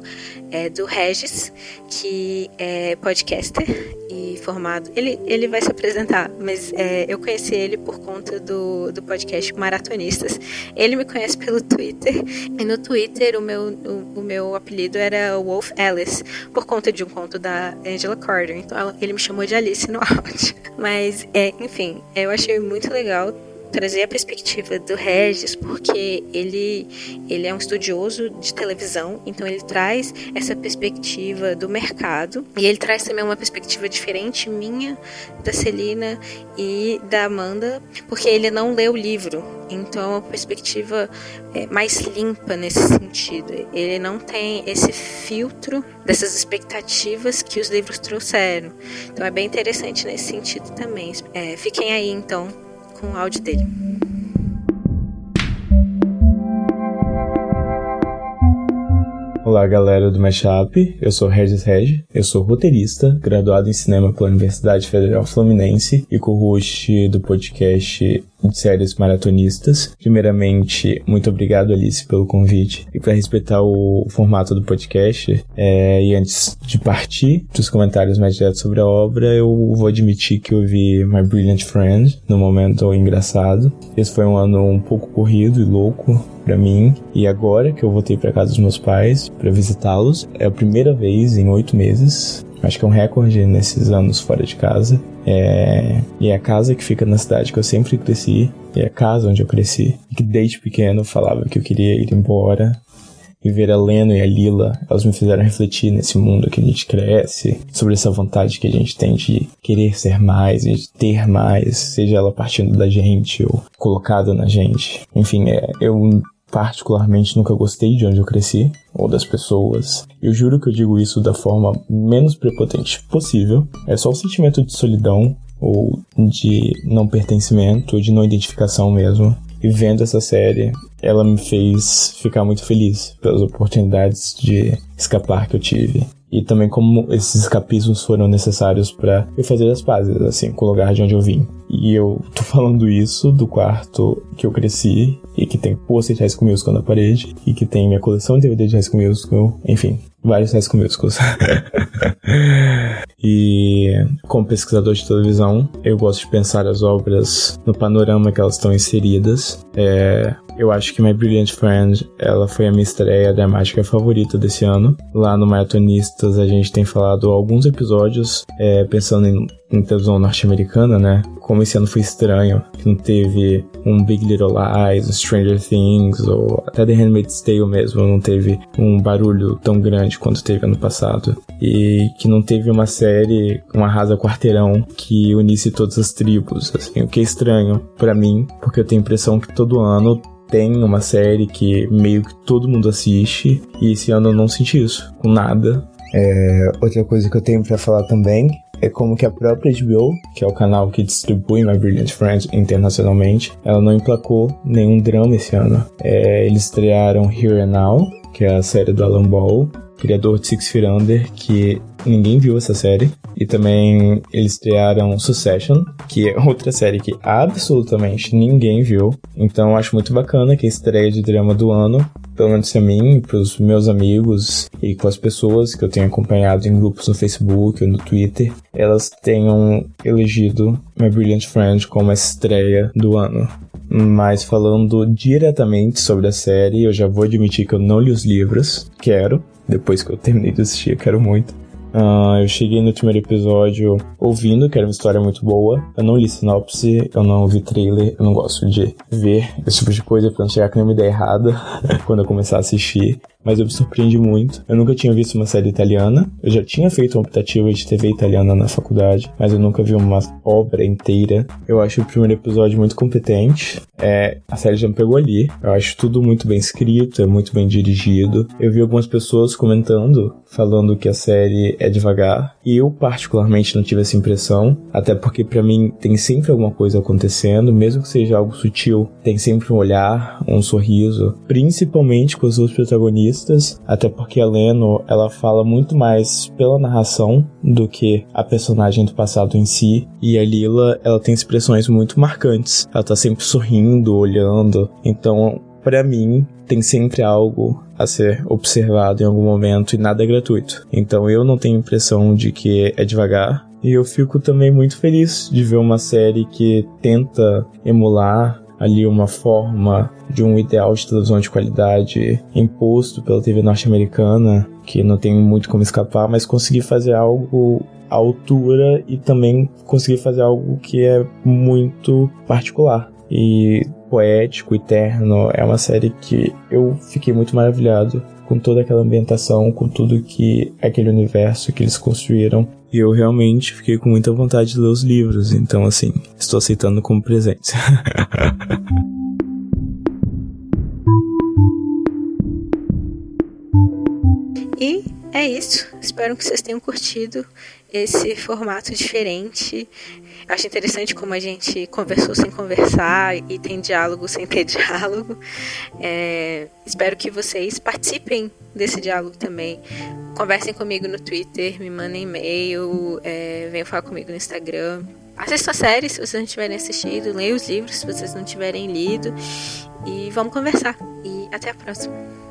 é 0.52 0.70
do 0.70 0.86
Regis, 0.86 1.52
que 1.90 2.50
é 2.58 2.96
podcaster 2.96 3.66
e 4.10 4.40
formado. 4.44 4.92
Ele, 4.96 5.20
ele 5.26 5.48
vai 5.48 5.62
se 5.62 5.70
apresentar, 5.70 6.32
mas 6.40 6.72
é, 6.74 7.06
eu 7.08 7.20
conheci 7.20 7.56
ele 7.56 7.78
por 7.78 8.00
conta 8.00 8.40
do, 8.40 8.92
do 8.92 9.02
podcast 9.04 9.54
Maratonistas. 9.54 10.40
Ele 10.76 10.96
me 10.96 11.06
conhece 11.06 11.38
pelo 11.38 11.62
Twitter, 11.62 12.24
e 12.60 12.66
no 12.66 12.78
Twitter 12.78 13.38
o 13.38 13.42
meu, 13.42 13.70
o, 13.70 14.20
o 14.20 14.22
meu 14.22 14.56
apelido 14.56 14.98
era 14.98 15.38
Wolf 15.38 15.72
Alice, 15.78 16.24
por 16.54 16.66
conta 16.66 16.92
de 16.92 17.04
um 17.04 17.08
conto 17.08 17.38
da 17.38 17.76
Angela 17.86 18.16
Carter. 18.16 18.58
Então 18.58 18.96
ele 19.02 19.14
me 19.14 19.20
chamou 19.20 19.46
de 19.46 19.56
Alice 19.56 19.90
no 19.90 20.00
áudio. 20.00 20.56
Mas, 20.78 21.28
é, 21.34 21.54
enfim, 21.60 22.02
eu 22.16 22.32
achei 22.32 22.60
muito 22.60 22.92
legal 22.92 23.34
trazer 23.72 24.04
a 24.04 24.08
perspectiva 24.08 24.80
do 24.80 24.96
Regis, 24.96 25.56
porque 25.56 26.24
ele, 26.34 26.88
ele 27.30 27.48
é 27.48 27.54
um 27.54 27.58
estudioso 27.58 28.30
de 28.30 28.54
televisão, 28.54 29.22
então 29.26 29.48
ele 29.48 29.62
traz 29.62 30.14
essa 30.36 30.56
perspectiva 30.56 31.56
do 31.56 31.70
mercado 31.70 32.46
e 32.58 32.66
ele 32.66 32.78
traz 32.78 33.04
também 33.04 33.24
uma 33.24 33.36
perspectiva 33.36 33.88
diferente 33.88 34.50
minha, 34.50 34.98
da 35.44 35.54
Celina 35.54 36.20
e 36.58 37.00
da 37.10 37.26
Amanda, 37.26 37.82
porque 38.08 38.28
ele 38.28 38.52
não 38.52 38.74
lê 38.74 38.90
o 38.90 38.96
livro, 38.96 39.44
então 39.70 40.02
é 40.02 40.08
uma 40.08 40.22
perspectiva 40.22 41.10
é, 41.54 41.68
mais 41.68 42.00
limpa 42.02 42.56
nesse 42.56 42.88
sentido. 42.88 43.68
Ele 43.74 44.00
não 44.00 44.20
tem 44.20 44.64
esse 44.66 44.92
filtro 44.92 45.84
dessas 46.06 46.36
expectativas 46.36 47.42
que 47.42 47.60
os 47.60 47.70
livros 47.70 48.00
trouxeram. 48.00 48.74
Então 49.10 49.26
é 49.26 49.32
bem 49.32 49.46
interessante 49.46 50.06
nesse 50.06 50.26
sentido 50.26 50.72
também. 50.72 51.14
É, 51.34 51.56
fiquem 51.56 51.94
aí 51.94 52.10
então 52.10 52.69
com 53.00 53.08
o 53.08 53.18
áudio 53.18 53.42
dele. 53.42 53.66
Olá, 59.50 59.66
galera 59.66 60.12
do 60.12 60.20
Mashup. 60.20 60.96
Eu 61.02 61.12
sou 61.12 61.28
Regis 61.28 61.64
Regi. 61.64 62.06
Eu 62.14 62.24
sou 62.24 62.44
roteirista, 62.44 63.18
graduado 63.20 63.68
em 63.68 63.74
cinema 63.74 64.14
pela 64.14 64.30
Universidade 64.30 64.88
Federal 64.88 65.26
Fluminense 65.26 66.06
e 66.12 66.20
co-host 66.20 67.08
do 67.08 67.20
podcast 67.20 68.24
de 68.44 68.58
séries 68.58 68.94
maratonistas. 68.94 69.96
Primeiramente, 70.00 71.02
muito 71.08 71.32
obrigado, 71.32 71.74
Alice, 71.74 72.06
pelo 72.06 72.28
convite. 72.28 72.88
E 72.94 73.00
para 73.00 73.14
respeitar 73.14 73.64
o 73.64 74.06
formato 74.10 74.54
do 74.54 74.62
podcast, 74.62 75.44
é, 75.58 76.04
e 76.04 76.14
antes 76.14 76.56
de 76.62 76.78
partir 76.78 77.48
dos 77.52 77.72
comentários 77.72 78.20
mais 78.20 78.36
diretos 78.36 78.60
sobre 78.60 78.80
a 78.80 78.86
obra, 78.86 79.34
eu 79.34 79.74
vou 79.76 79.88
admitir 79.88 80.40
que 80.40 80.54
eu 80.54 80.62
vi 80.62 81.04
My 81.04 81.24
Brilliant 81.24 81.64
Friend 81.64 82.22
no 82.30 82.38
momento 82.38 82.94
engraçado. 82.94 83.74
Esse 83.98 84.14
foi 84.14 84.26
um 84.26 84.38
ano 84.38 84.64
um 84.64 84.80
pouco 84.80 85.08
corrido 85.08 85.60
e 85.60 85.66
louco 85.66 86.24
para 86.50 86.58
mim. 86.58 86.96
E 87.14 87.28
agora 87.28 87.72
que 87.72 87.84
eu 87.84 87.92
voltei 87.92 88.18
para 88.18 88.32
casa 88.32 88.50
dos 88.50 88.58
meus 88.58 88.78
pais 88.78 89.30
para 89.30 89.52
visitá-los, 89.52 90.28
é 90.40 90.46
a 90.46 90.52
primeira 90.52 90.94
vez 90.94 91.38
em 91.38 91.48
oito 91.48 91.76
meses. 91.76 92.44
Acho 92.64 92.80
que 92.80 92.84
é 92.84 92.88
um 92.88 92.92
recorde 92.92 93.46
nesses 93.46 93.92
anos 93.92 94.20
fora 94.20 94.44
de 94.44 94.56
casa. 94.56 95.00
É... 95.28 96.02
E 96.20 96.30
é 96.30 96.36
a 96.36 96.40
casa 96.40 96.74
que 96.74 96.84
fica 96.84 97.06
na 97.06 97.20
cidade 97.20 97.54
que 97.54 97.60
eu 97.60 97.64
sempre 97.64 97.98
cresci. 98.00 98.52
É 98.76 98.86
a 98.86 98.90
casa 98.90 99.30
onde 99.30 99.44
eu 99.44 99.48
cresci. 99.48 99.96
Que 100.18 100.24
desde 100.24 100.60
pequeno 100.60 101.02
eu 101.02 101.06
falava 101.06 101.46
que 101.46 101.60
eu 101.60 101.64
queria 101.64 101.94
ir 101.94 102.12
embora. 102.12 102.72
E 103.42 103.50
ver 103.52 103.72
a 103.72 103.78
Leno 103.78 104.14
e 104.14 104.20
a 104.20 104.26
Lila, 104.26 104.78
elas 104.90 105.06
me 105.06 105.14
fizeram 105.14 105.42
refletir 105.42 105.92
nesse 105.92 106.18
mundo 106.18 106.50
que 106.50 106.60
a 106.60 106.64
gente 106.64 106.86
cresce, 106.86 107.58
sobre 107.72 107.94
essa 107.94 108.12
vontade 108.12 108.60
que 108.60 108.68
a 108.68 108.72
gente 108.72 108.98
tem 108.98 109.16
de 109.16 109.48
querer 109.64 109.98
ser 109.98 110.20
mais, 110.20 110.64
de 110.64 110.90
ter 110.90 111.26
mais, 111.26 111.78
seja 111.78 112.18
ela 112.18 112.34
partindo 112.34 112.78
da 112.78 112.90
gente 112.90 113.46
ou 113.46 113.64
colocada 113.78 114.34
na 114.34 114.46
gente. 114.46 115.08
Enfim, 115.16 115.50
é, 115.50 115.72
eu 115.80 116.22
particularmente 116.52 117.38
nunca 117.38 117.54
gostei 117.54 117.96
de 117.96 118.06
onde 118.06 118.18
eu 118.18 118.26
cresci 118.26 118.72
ou 118.94 119.08
das 119.08 119.26
pessoas. 119.26 120.06
Eu 120.22 120.34
juro 120.34 120.60
que 120.60 120.70
eu 120.70 120.74
digo 120.74 121.00
isso 121.00 121.22
da 121.22 121.34
forma 121.34 121.74
menos 121.90 122.36
prepotente 122.36 123.04
possível. 123.04 123.68
É 123.88 123.96
só 123.96 124.10
o 124.10 124.16
sentimento 124.16 124.64
de 124.64 124.74
solidão 124.74 125.36
ou 125.60 126.00
de 126.18 126.72
não 126.86 127.08
pertencimento, 127.08 127.96
ou 127.96 128.02
de 128.02 128.12
não 128.12 128.24
identificação 128.24 128.92
mesmo. 128.92 129.36
E 129.62 129.68
vendo 129.68 130.02
essa 130.02 130.22
série, 130.22 130.72
ela 131.02 131.24
me 131.24 131.38
fez 131.38 132.16
ficar 132.18 132.46
muito 132.46 132.64
feliz 132.64 133.16
pelas 133.22 133.42
oportunidades 133.42 134.34
de 134.40 134.78
escapar 134.98 135.48
que 135.48 135.58
eu 135.58 135.60
tive 135.60 136.08
e 136.32 136.44
também 136.44 136.70
como 136.70 137.12
esses 137.14 137.44
escapismos 137.44 138.04
foram 138.04 138.28
necessários 138.28 138.92
para 138.92 139.28
eu 139.38 139.44
fazer 139.44 139.70
as 139.70 139.82
pazes, 139.82 140.22
assim, 140.22 140.52
com 140.52 140.66
o 140.66 140.70
lugar 140.70 140.94
de 140.94 141.02
onde 141.02 141.14
eu 141.14 141.22
vim. 141.22 141.48
E 141.70 141.94
eu 141.94 142.22
tô 142.34 142.44
falando 142.44 142.90
isso 142.90 143.32
do 143.32 143.48
quarto 143.48 144.22
que 144.36 144.46
eu 144.46 144.52
cresci 144.52 145.20
e 145.38 145.46
que 145.46 145.58
tem 145.58 145.76
pôster 145.76 146.16
de 146.16 146.22
High 146.22 146.30
School 146.30 146.50
Musical 146.50 146.74
na 146.74 146.82
parede 146.82 147.36
e 147.46 147.54
que 147.54 147.66
tem 147.66 147.88
minha 147.88 148.00
coleção 148.00 148.38
de 148.38 148.44
DVD 148.44 148.68
de 148.68 148.74
High 148.74 148.84
School 148.84 149.04
Musical, 149.04 149.60
enfim, 149.66 150.00
vários 150.24 150.52
High 150.52 150.62
School 150.62 150.84
Musicals. 150.84 151.18
e 153.24 153.94
como 154.28 154.46
pesquisador 154.46 154.94
de 154.94 155.08
televisão, 155.08 155.70
eu 155.84 155.98
gosto 155.98 156.22
de 156.22 156.32
pensar 156.32 156.66
as 156.68 156.84
obras 156.84 157.60
no 157.66 157.74
panorama 157.74 158.32
que 158.32 158.42
elas 158.42 158.56
estão 158.56 158.74
inseridas. 158.74 159.66
É, 159.76 160.36
eu 160.60 160.74
acho 160.74 160.94
que 160.94 161.02
My 161.02 161.14
Brilliant 161.14 161.54
Friend, 161.54 162.06
ela 162.20 162.46
foi 162.46 162.68
a 162.68 162.72
minha 162.72 162.84
estreia 162.84 163.34
dramática 163.34 163.82
favorita 163.82 164.38
desse 164.38 164.66
ano. 164.66 164.96
Lá 165.16 165.38
no 165.38 165.48
Maratonistas 165.48 166.38
a 166.38 166.46
gente 166.46 166.70
tem 166.70 166.84
falado 166.84 167.30
alguns 167.30 167.66
episódios 167.66 168.46
é, 168.60 168.84
pensando 168.84 169.26
em, 169.26 169.48
em 169.72 169.82
televisão 169.82 170.20
norte-americana, 170.20 171.00
né? 171.00 171.22
Como 171.40 171.64
esse 171.64 171.78
ano 171.78 171.88
foi 171.88 172.02
estranho, 172.02 172.62
que 172.78 172.86
não 172.86 172.96
teve 172.96 173.66
um 173.86 174.04
Big 174.04 174.26
Little 174.26 174.54
Lies, 174.54 175.08
um 175.08 175.14
Stranger 175.14 175.62
Things, 175.62 176.20
ou 176.28 176.62
até 176.68 176.86
The 176.86 176.94
Handmaid's 176.94 177.40
Tale 177.40 177.66
mesmo, 177.66 178.06
não 178.06 178.20
teve 178.20 178.60
um 178.78 179.02
barulho 179.02 179.56
tão 179.64 179.80
grande 179.80 180.20
quanto 180.20 180.44
teve 180.44 180.66
ano 180.66 180.78
passado. 180.78 181.38
E 181.62 182.10
que 182.20 182.28
não 182.28 182.42
teve 182.42 182.70
uma 182.70 182.86
série, 182.86 183.64
um 183.74 183.86
arrasa 183.86 184.18
quarteirão, 184.18 184.86
que 184.98 185.34
unisse 185.34 185.72
todas 185.72 185.98
as 185.98 186.12
tribos, 186.12 186.70
assim, 186.76 187.02
o 187.02 187.08
que 187.08 187.22
é 187.22 187.24
estranho 187.24 187.80
para 187.98 188.14
mim, 188.14 188.46
porque 188.62 188.82
eu 188.82 188.86
tenho 188.86 189.00
a 189.00 189.04
impressão 189.04 189.40
que 189.40 189.56
todo 189.56 189.80
ano 189.80 190.22
tem 190.50 190.76
uma 190.84 191.02
série 191.02 191.48
que 191.48 191.88
meio 191.88 192.24
que 192.24 192.36
todo 192.46 192.68
mundo 192.68 192.90
assiste, 192.90 193.62
e 193.82 193.94
esse 193.94 194.12
ano 194.12 194.30
eu 194.30 194.34
não 194.34 194.48
senti 194.48 194.84
isso, 194.84 195.14
com 195.20 195.30
nada. 195.30 195.88
É, 196.14 196.72
outra 196.82 197.04
coisa 197.04 197.30
que 197.30 197.38
eu 197.38 197.42
tenho 197.42 197.64
para 197.64 197.78
falar 197.78 198.04
também 198.04 198.50
é 198.82 198.90
como 198.90 199.16
que 199.16 199.26
a 199.26 199.32
própria 199.32 199.72
HBO, 199.72 200.14
que 200.36 200.44
é 200.44 200.48
o 200.48 200.54
canal 200.54 200.90
que 200.90 201.04
distribui 201.04 201.64
My 201.64 201.78
Brilliant 201.78 202.12
Friend 202.12 202.48
internacionalmente, 202.54 203.52
ela 203.64 203.82
não 203.82 203.94
emplacou 203.94 204.50
nenhum 204.64 204.98
drama 204.98 205.36
esse 205.36 205.56
ano. 205.56 205.86
É, 206.02 206.46
eles 206.46 206.64
estrearam 206.64 207.32
Here 207.32 207.60
and 207.62 207.68
Now, 207.68 208.10
que 208.34 208.46
é 208.46 208.56
a 208.56 208.64
série 208.64 208.94
do 208.94 209.04
Alan 209.04 209.24
Ball, 209.24 209.70
criador 210.00 210.40
de 210.40 210.48
Six 210.48 210.68
Feet 210.70 210.86
Under, 210.86 211.32
que 211.34 211.82
ninguém 212.06 212.40
viu 212.40 212.58
essa 212.58 212.74
série. 212.74 213.12
E 213.36 213.46
também 213.46 214.22
eles 214.34 214.54
estrearam 214.54 215.18
Succession, 215.18 215.84
que 216.08 216.30
é 216.30 216.40
outra 216.40 216.72
série 216.72 217.00
que 217.00 217.16
absolutamente 217.22 218.36
ninguém 218.36 218.82
viu. 218.84 219.14
Então 219.36 219.78
acho 219.78 219.96
muito 219.96 220.14
bacana 220.14 220.56
que 220.56 220.66
a 220.66 220.70
estreia 220.70 221.12
de 221.12 221.22
drama 221.22 221.54
do 221.54 221.72
ano 221.72 222.06
pelo 222.40 222.52
menos 222.52 222.74
a 222.74 222.80
mim, 222.80 223.20
para 223.20 223.36
os 223.36 223.60
meus 223.60 223.90
amigos 223.90 224.70
e 224.82 224.96
com 224.96 225.10
as 225.10 225.18
pessoas 225.18 225.76
que 225.76 225.84
eu 225.84 225.90
tenho 225.90 226.06
acompanhado 226.06 226.66
em 226.70 226.80
grupos 226.80 227.06
no 227.10 227.14
Facebook 227.14 227.84
ou 227.84 227.90
no 227.90 227.98
Twitter, 227.98 228.54
elas 228.74 229.10
tenham 229.22 229.86
elegido 230.06 230.80
My 230.98 231.10
Brilliant 231.10 231.46
Friend 231.48 231.86
como 231.90 232.12
a 232.12 232.14
estreia 232.14 232.94
do 232.96 233.18
ano. 233.18 233.46
Mas 233.90 234.42
falando 234.42 235.06
diretamente 235.06 236.00
sobre 236.00 236.28
a 236.28 236.32
série, 236.32 236.86
eu 236.86 236.94
já 236.94 237.08
vou 237.08 237.26
admitir 237.26 237.68
que 237.68 237.76
eu 237.76 237.80
não 237.80 238.00
li 238.00 238.10
os 238.10 238.24
livros. 238.24 238.90
Quero, 239.02 239.44
depois 239.70 240.04
que 240.04 240.12
eu 240.12 240.18
terminei 240.18 240.52
de 240.52 240.62
assistir, 240.62 240.98
quero 240.98 241.22
muito. 241.22 241.54
Uh, 241.94 242.42
eu 242.42 242.48
cheguei 242.48 242.82
no 242.82 242.94
primeiro 242.94 243.20
episódio 243.20 243.98
ouvindo 244.20 244.70
que 244.70 244.78
era 244.78 244.86
uma 244.86 244.92
história 244.92 245.20
muito 245.20 245.44
boa. 245.44 245.84
Eu 245.98 246.04
não 246.04 246.18
li 246.18 246.30
sinopse, 246.30 247.10
eu 247.14 247.24
não 247.24 247.48
vi 247.48 247.62
trailer, 247.62 248.16
eu 248.18 248.26
não 248.26 248.34
gosto 248.34 248.68
de 248.70 248.96
ver 249.10 249.50
esse 249.66 249.80
tipo 249.80 249.92
de 249.92 250.04
coisa 250.04 250.30
pra 250.32 250.46
não 250.46 250.50
chegar 250.50 250.70
com 250.70 250.82
uma 250.82 250.92
ideia 250.92 251.08
errada 251.08 251.60
quando 252.06 252.20
eu 252.20 252.26
começar 252.26 252.58
a 252.58 252.60
assistir 252.60 253.20
mas 253.50 253.58
eu 253.58 253.66
me 253.66 253.72
surpreendi 253.72 254.16
muito. 254.16 254.64
Eu 254.68 254.76
nunca 254.76 254.94
tinha 254.94 255.12
visto 255.12 255.34
uma 255.34 255.48
série 255.48 255.70
italiana. 255.70 256.30
Eu 256.44 256.52
já 256.52 256.64
tinha 256.64 256.88
feito 256.92 257.18
uma 257.18 257.24
optativa 257.24 257.74
de 257.74 257.88
TV 257.88 258.10
italiana 258.10 258.54
na 258.54 258.68
faculdade, 258.68 259.28
mas 259.40 259.52
eu 259.52 259.58
nunca 259.58 259.82
vi 259.82 259.96
uma 259.96 260.20
obra 260.46 260.86
inteira. 260.86 261.48
Eu 261.68 261.82
acho 261.82 262.00
o 262.00 262.06
primeiro 262.06 262.34
episódio 262.34 262.78
muito 262.78 262.96
competente. 262.96 263.82
É, 263.98 264.38
a 264.48 264.56
série 264.56 264.76
já 264.76 264.88
me 264.88 264.94
pegou 264.94 265.18
ali. 265.18 265.50
Eu 265.64 265.72
acho 265.72 265.98
tudo 265.98 266.22
muito 266.22 266.48
bem 266.48 266.60
escrito, 266.60 267.24
é 267.24 267.26
muito 267.26 267.52
bem 267.52 267.68
dirigido. 267.68 268.48
Eu 268.60 268.72
vi 268.72 268.82
algumas 268.82 269.08
pessoas 269.08 269.56
comentando, 269.56 270.36
falando 270.46 270.96
que 270.96 271.10
a 271.10 271.14
série 271.14 271.76
é 271.80 271.90
devagar. 271.90 272.56
E 272.64 272.78
eu, 272.78 272.92
particularmente, 272.92 273.76
não 273.76 273.82
tive 273.82 274.02
essa 274.02 274.16
impressão. 274.16 274.78
Até 274.94 275.16
porque, 275.16 275.44
para 275.44 275.64
mim, 275.64 275.92
tem 276.00 276.16
sempre 276.18 276.52
alguma 276.52 276.70
coisa 276.70 277.00
acontecendo, 277.00 277.74
mesmo 277.74 278.04
que 278.04 278.10
seja 278.10 278.38
algo 278.38 278.56
sutil. 278.56 279.10
Tem 279.24 279.40
sempre 279.40 279.74
um 279.74 279.78
olhar, 279.78 280.40
um 280.48 280.62
sorriso. 280.62 281.34
Principalmente 281.48 282.38
com 282.38 282.46
as 282.46 282.58
duas 282.58 282.72
protagonistas 282.72 283.39
até 283.88 284.10
porque 284.10 284.42
a 284.42 284.46
Leno 284.46 285.04
ela 285.08 285.30
fala 285.30 285.64
muito 285.64 285.96
mais 285.96 286.52
pela 286.58 286.80
narração 286.80 287.46
do 287.64 287.88
que 287.88 288.26
a 288.34 288.44
personagem 288.44 289.06
do 289.06 289.14
passado 289.14 289.58
em 289.58 289.66
si, 289.66 290.08
e 290.22 290.38
a 290.38 290.44
Lila 290.44 291.00
ela 291.04 291.20
tem 291.20 291.34
expressões 291.34 291.88
muito 291.88 292.20
marcantes. 292.20 292.88
Ela 292.94 293.04
tá 293.04 293.16
sempre 293.16 293.44
sorrindo, 293.44 294.16
olhando. 294.16 294.90
Então, 295.04 295.62
para 295.84 296.04
mim, 296.04 296.46
tem 296.68 296.82
sempre 296.82 297.24
algo 297.24 297.84
a 297.98 298.06
ser 298.06 298.44
observado 298.48 299.24
em 299.24 299.26
algum 299.26 299.44
momento 299.44 299.94
e 299.94 299.98
nada 299.98 300.24
é 300.24 300.28
gratuito. 300.28 300.88
Então 300.92 301.30
eu 301.30 301.44
não 301.44 301.58
tenho 301.58 301.80
impressão 301.80 302.34
de 302.36 302.52
que 302.52 302.94
é 302.96 303.04
devagar. 303.04 303.68
E 303.82 303.92
eu 303.92 304.04
fico 304.04 304.40
também 304.40 304.70
muito 304.72 304.98
feliz 304.98 305.50
de 305.52 305.64
ver 305.64 305.78
uma 305.78 305.98
série 305.98 306.46
que 306.46 306.86
tenta 307.02 307.66
emular 307.84 308.59
ali 308.80 309.06
uma 309.06 309.28
forma 309.28 310.10
de 310.30 310.44
um 310.44 310.58
ideal 310.58 310.94
de 310.94 311.08
televisão 311.08 311.40
de 311.40 311.50
qualidade 311.50 312.42
imposto 312.56 313.22
pela 313.22 313.42
TV 313.42 313.62
norte-americana, 313.62 314.68
que 314.86 315.04
não 315.04 315.18
tem 315.18 315.36
muito 315.36 315.70
como 315.70 315.84
escapar, 315.84 316.28
mas 316.28 316.46
conseguir 316.46 316.82
fazer 316.82 317.14
algo 317.14 317.86
à 318.10 318.16
altura 318.16 319.04
e 319.08 319.18
também 319.18 319.70
conseguir 319.86 320.18
fazer 320.18 320.42
algo 320.42 320.78
que 320.78 321.04
é 321.04 321.26
muito 321.44 322.30
particular 322.48 323.12
e 323.30 323.86
poético, 324.10 324.74
eterno. 324.74 325.52
É 325.54 325.64
uma 325.64 325.78
série 325.78 326.10
que 326.22 326.54
eu 326.72 326.96
fiquei 326.96 327.34
muito 327.34 327.56
maravilhado 327.56 328.24
com 328.50 328.58
toda 328.58 328.82
aquela 328.82 329.02
ambientação, 329.02 329.72
com 329.72 329.88
tudo 329.88 330.24
que 330.24 330.74
aquele 330.82 331.08
universo 331.08 331.72
que 331.72 331.84
eles 331.84 332.00
construíram. 332.00 332.68
E 332.92 332.98
eu 332.98 333.12
realmente 333.12 333.76
fiquei 333.76 334.00
com 334.00 334.10
muita 334.10 334.32
vontade 334.32 334.74
de 334.74 334.80
ler 334.80 334.88
os 334.88 335.04
livros, 335.04 335.54
então 335.54 335.86
assim, 335.86 336.12
estou 336.36 336.58
aceitando 336.58 337.00
como 337.00 337.22
presente. 337.22 337.74
e 344.82 345.04
é 345.32 345.48
isso. 345.48 345.86
Espero 346.02 346.36
que 346.36 346.44
vocês 346.44 346.64
tenham 346.64 346.80
curtido 346.80 347.46
esse 347.92 348.36
formato 348.36 348.94
diferente. 348.94 349.88
Acho 350.48 350.68
interessante 350.68 351.14
como 351.14 351.34
a 351.34 351.40
gente 351.40 351.88
conversou 351.88 352.34
sem 352.36 352.50
conversar 352.50 353.36
e 353.36 353.60
tem 353.60 353.80
diálogo 353.80 354.28
sem 354.28 354.46
ter 354.46 354.64
diálogo. 354.66 355.38
É, 356.00 356.68
espero 356.86 357.16
que 357.16 357.30
vocês 357.30 357.80
participem 357.80 358.52
desse 358.74 359.02
diálogo 359.02 359.38
também. 359.38 359.80
Conversem 360.36 360.74
comigo 360.74 361.08
no 361.08 361.20
Twitter, 361.20 361.80
me 361.80 361.90
mandem 361.90 362.24
e-mail, 362.24 363.20
é, 363.24 363.70
venham 363.72 363.86
falar 363.86 364.02
comigo 364.02 364.30
no 364.30 364.36
Instagram. 364.36 365.04
Assistam 365.38 365.72
a 365.72 365.74
série 365.74 366.10
se 366.10 366.18
vocês 366.18 366.34
não 366.34 366.46
tiverem 366.46 366.76
assistido, 366.76 367.34
leiam 367.34 367.56
os 367.56 367.68
livros 367.68 367.96
se 367.96 368.06
vocês 368.06 368.34
não 368.34 368.44
tiverem 368.44 368.92
lido 368.92 369.34
e 370.06 370.30
vamos 370.32 370.54
conversar. 370.54 370.98
E 371.24 371.48
até 371.54 371.70
a 371.70 371.74
próxima. 371.74 372.49